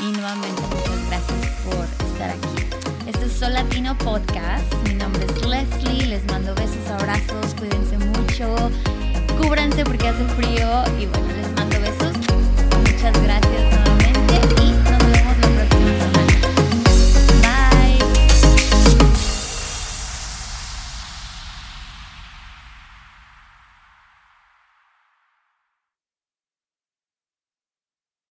Y 0.03 0.11
nuevamente 0.11 0.61
muchas 0.63 1.07
gracias 1.07 1.49
por 1.63 2.07
estar 2.07 2.29
aquí. 2.31 3.07
Este 3.07 3.25
es 3.25 3.31
Sol 3.31 3.53
Latino 3.53 3.97
Podcast. 3.97 4.73
Mi 4.85 4.95
nombre 4.95 5.25
es 5.25 5.45
Leslie. 5.45 6.07
Les 6.07 6.25
mando 6.25 6.53
besos, 6.55 6.85
abrazos. 6.89 7.53
Cuídense 7.57 7.97
mucho 7.97 8.53
cúbranse 9.41 9.85
porque 9.85 10.09
hace 10.09 10.25
frío 10.35 10.83
y 10.99 11.05
bueno, 11.05 11.27
les 11.37 11.51
mando 11.53 11.79
besos. 11.79 12.17
Muchas 12.85 13.23
gracias. 13.23 13.72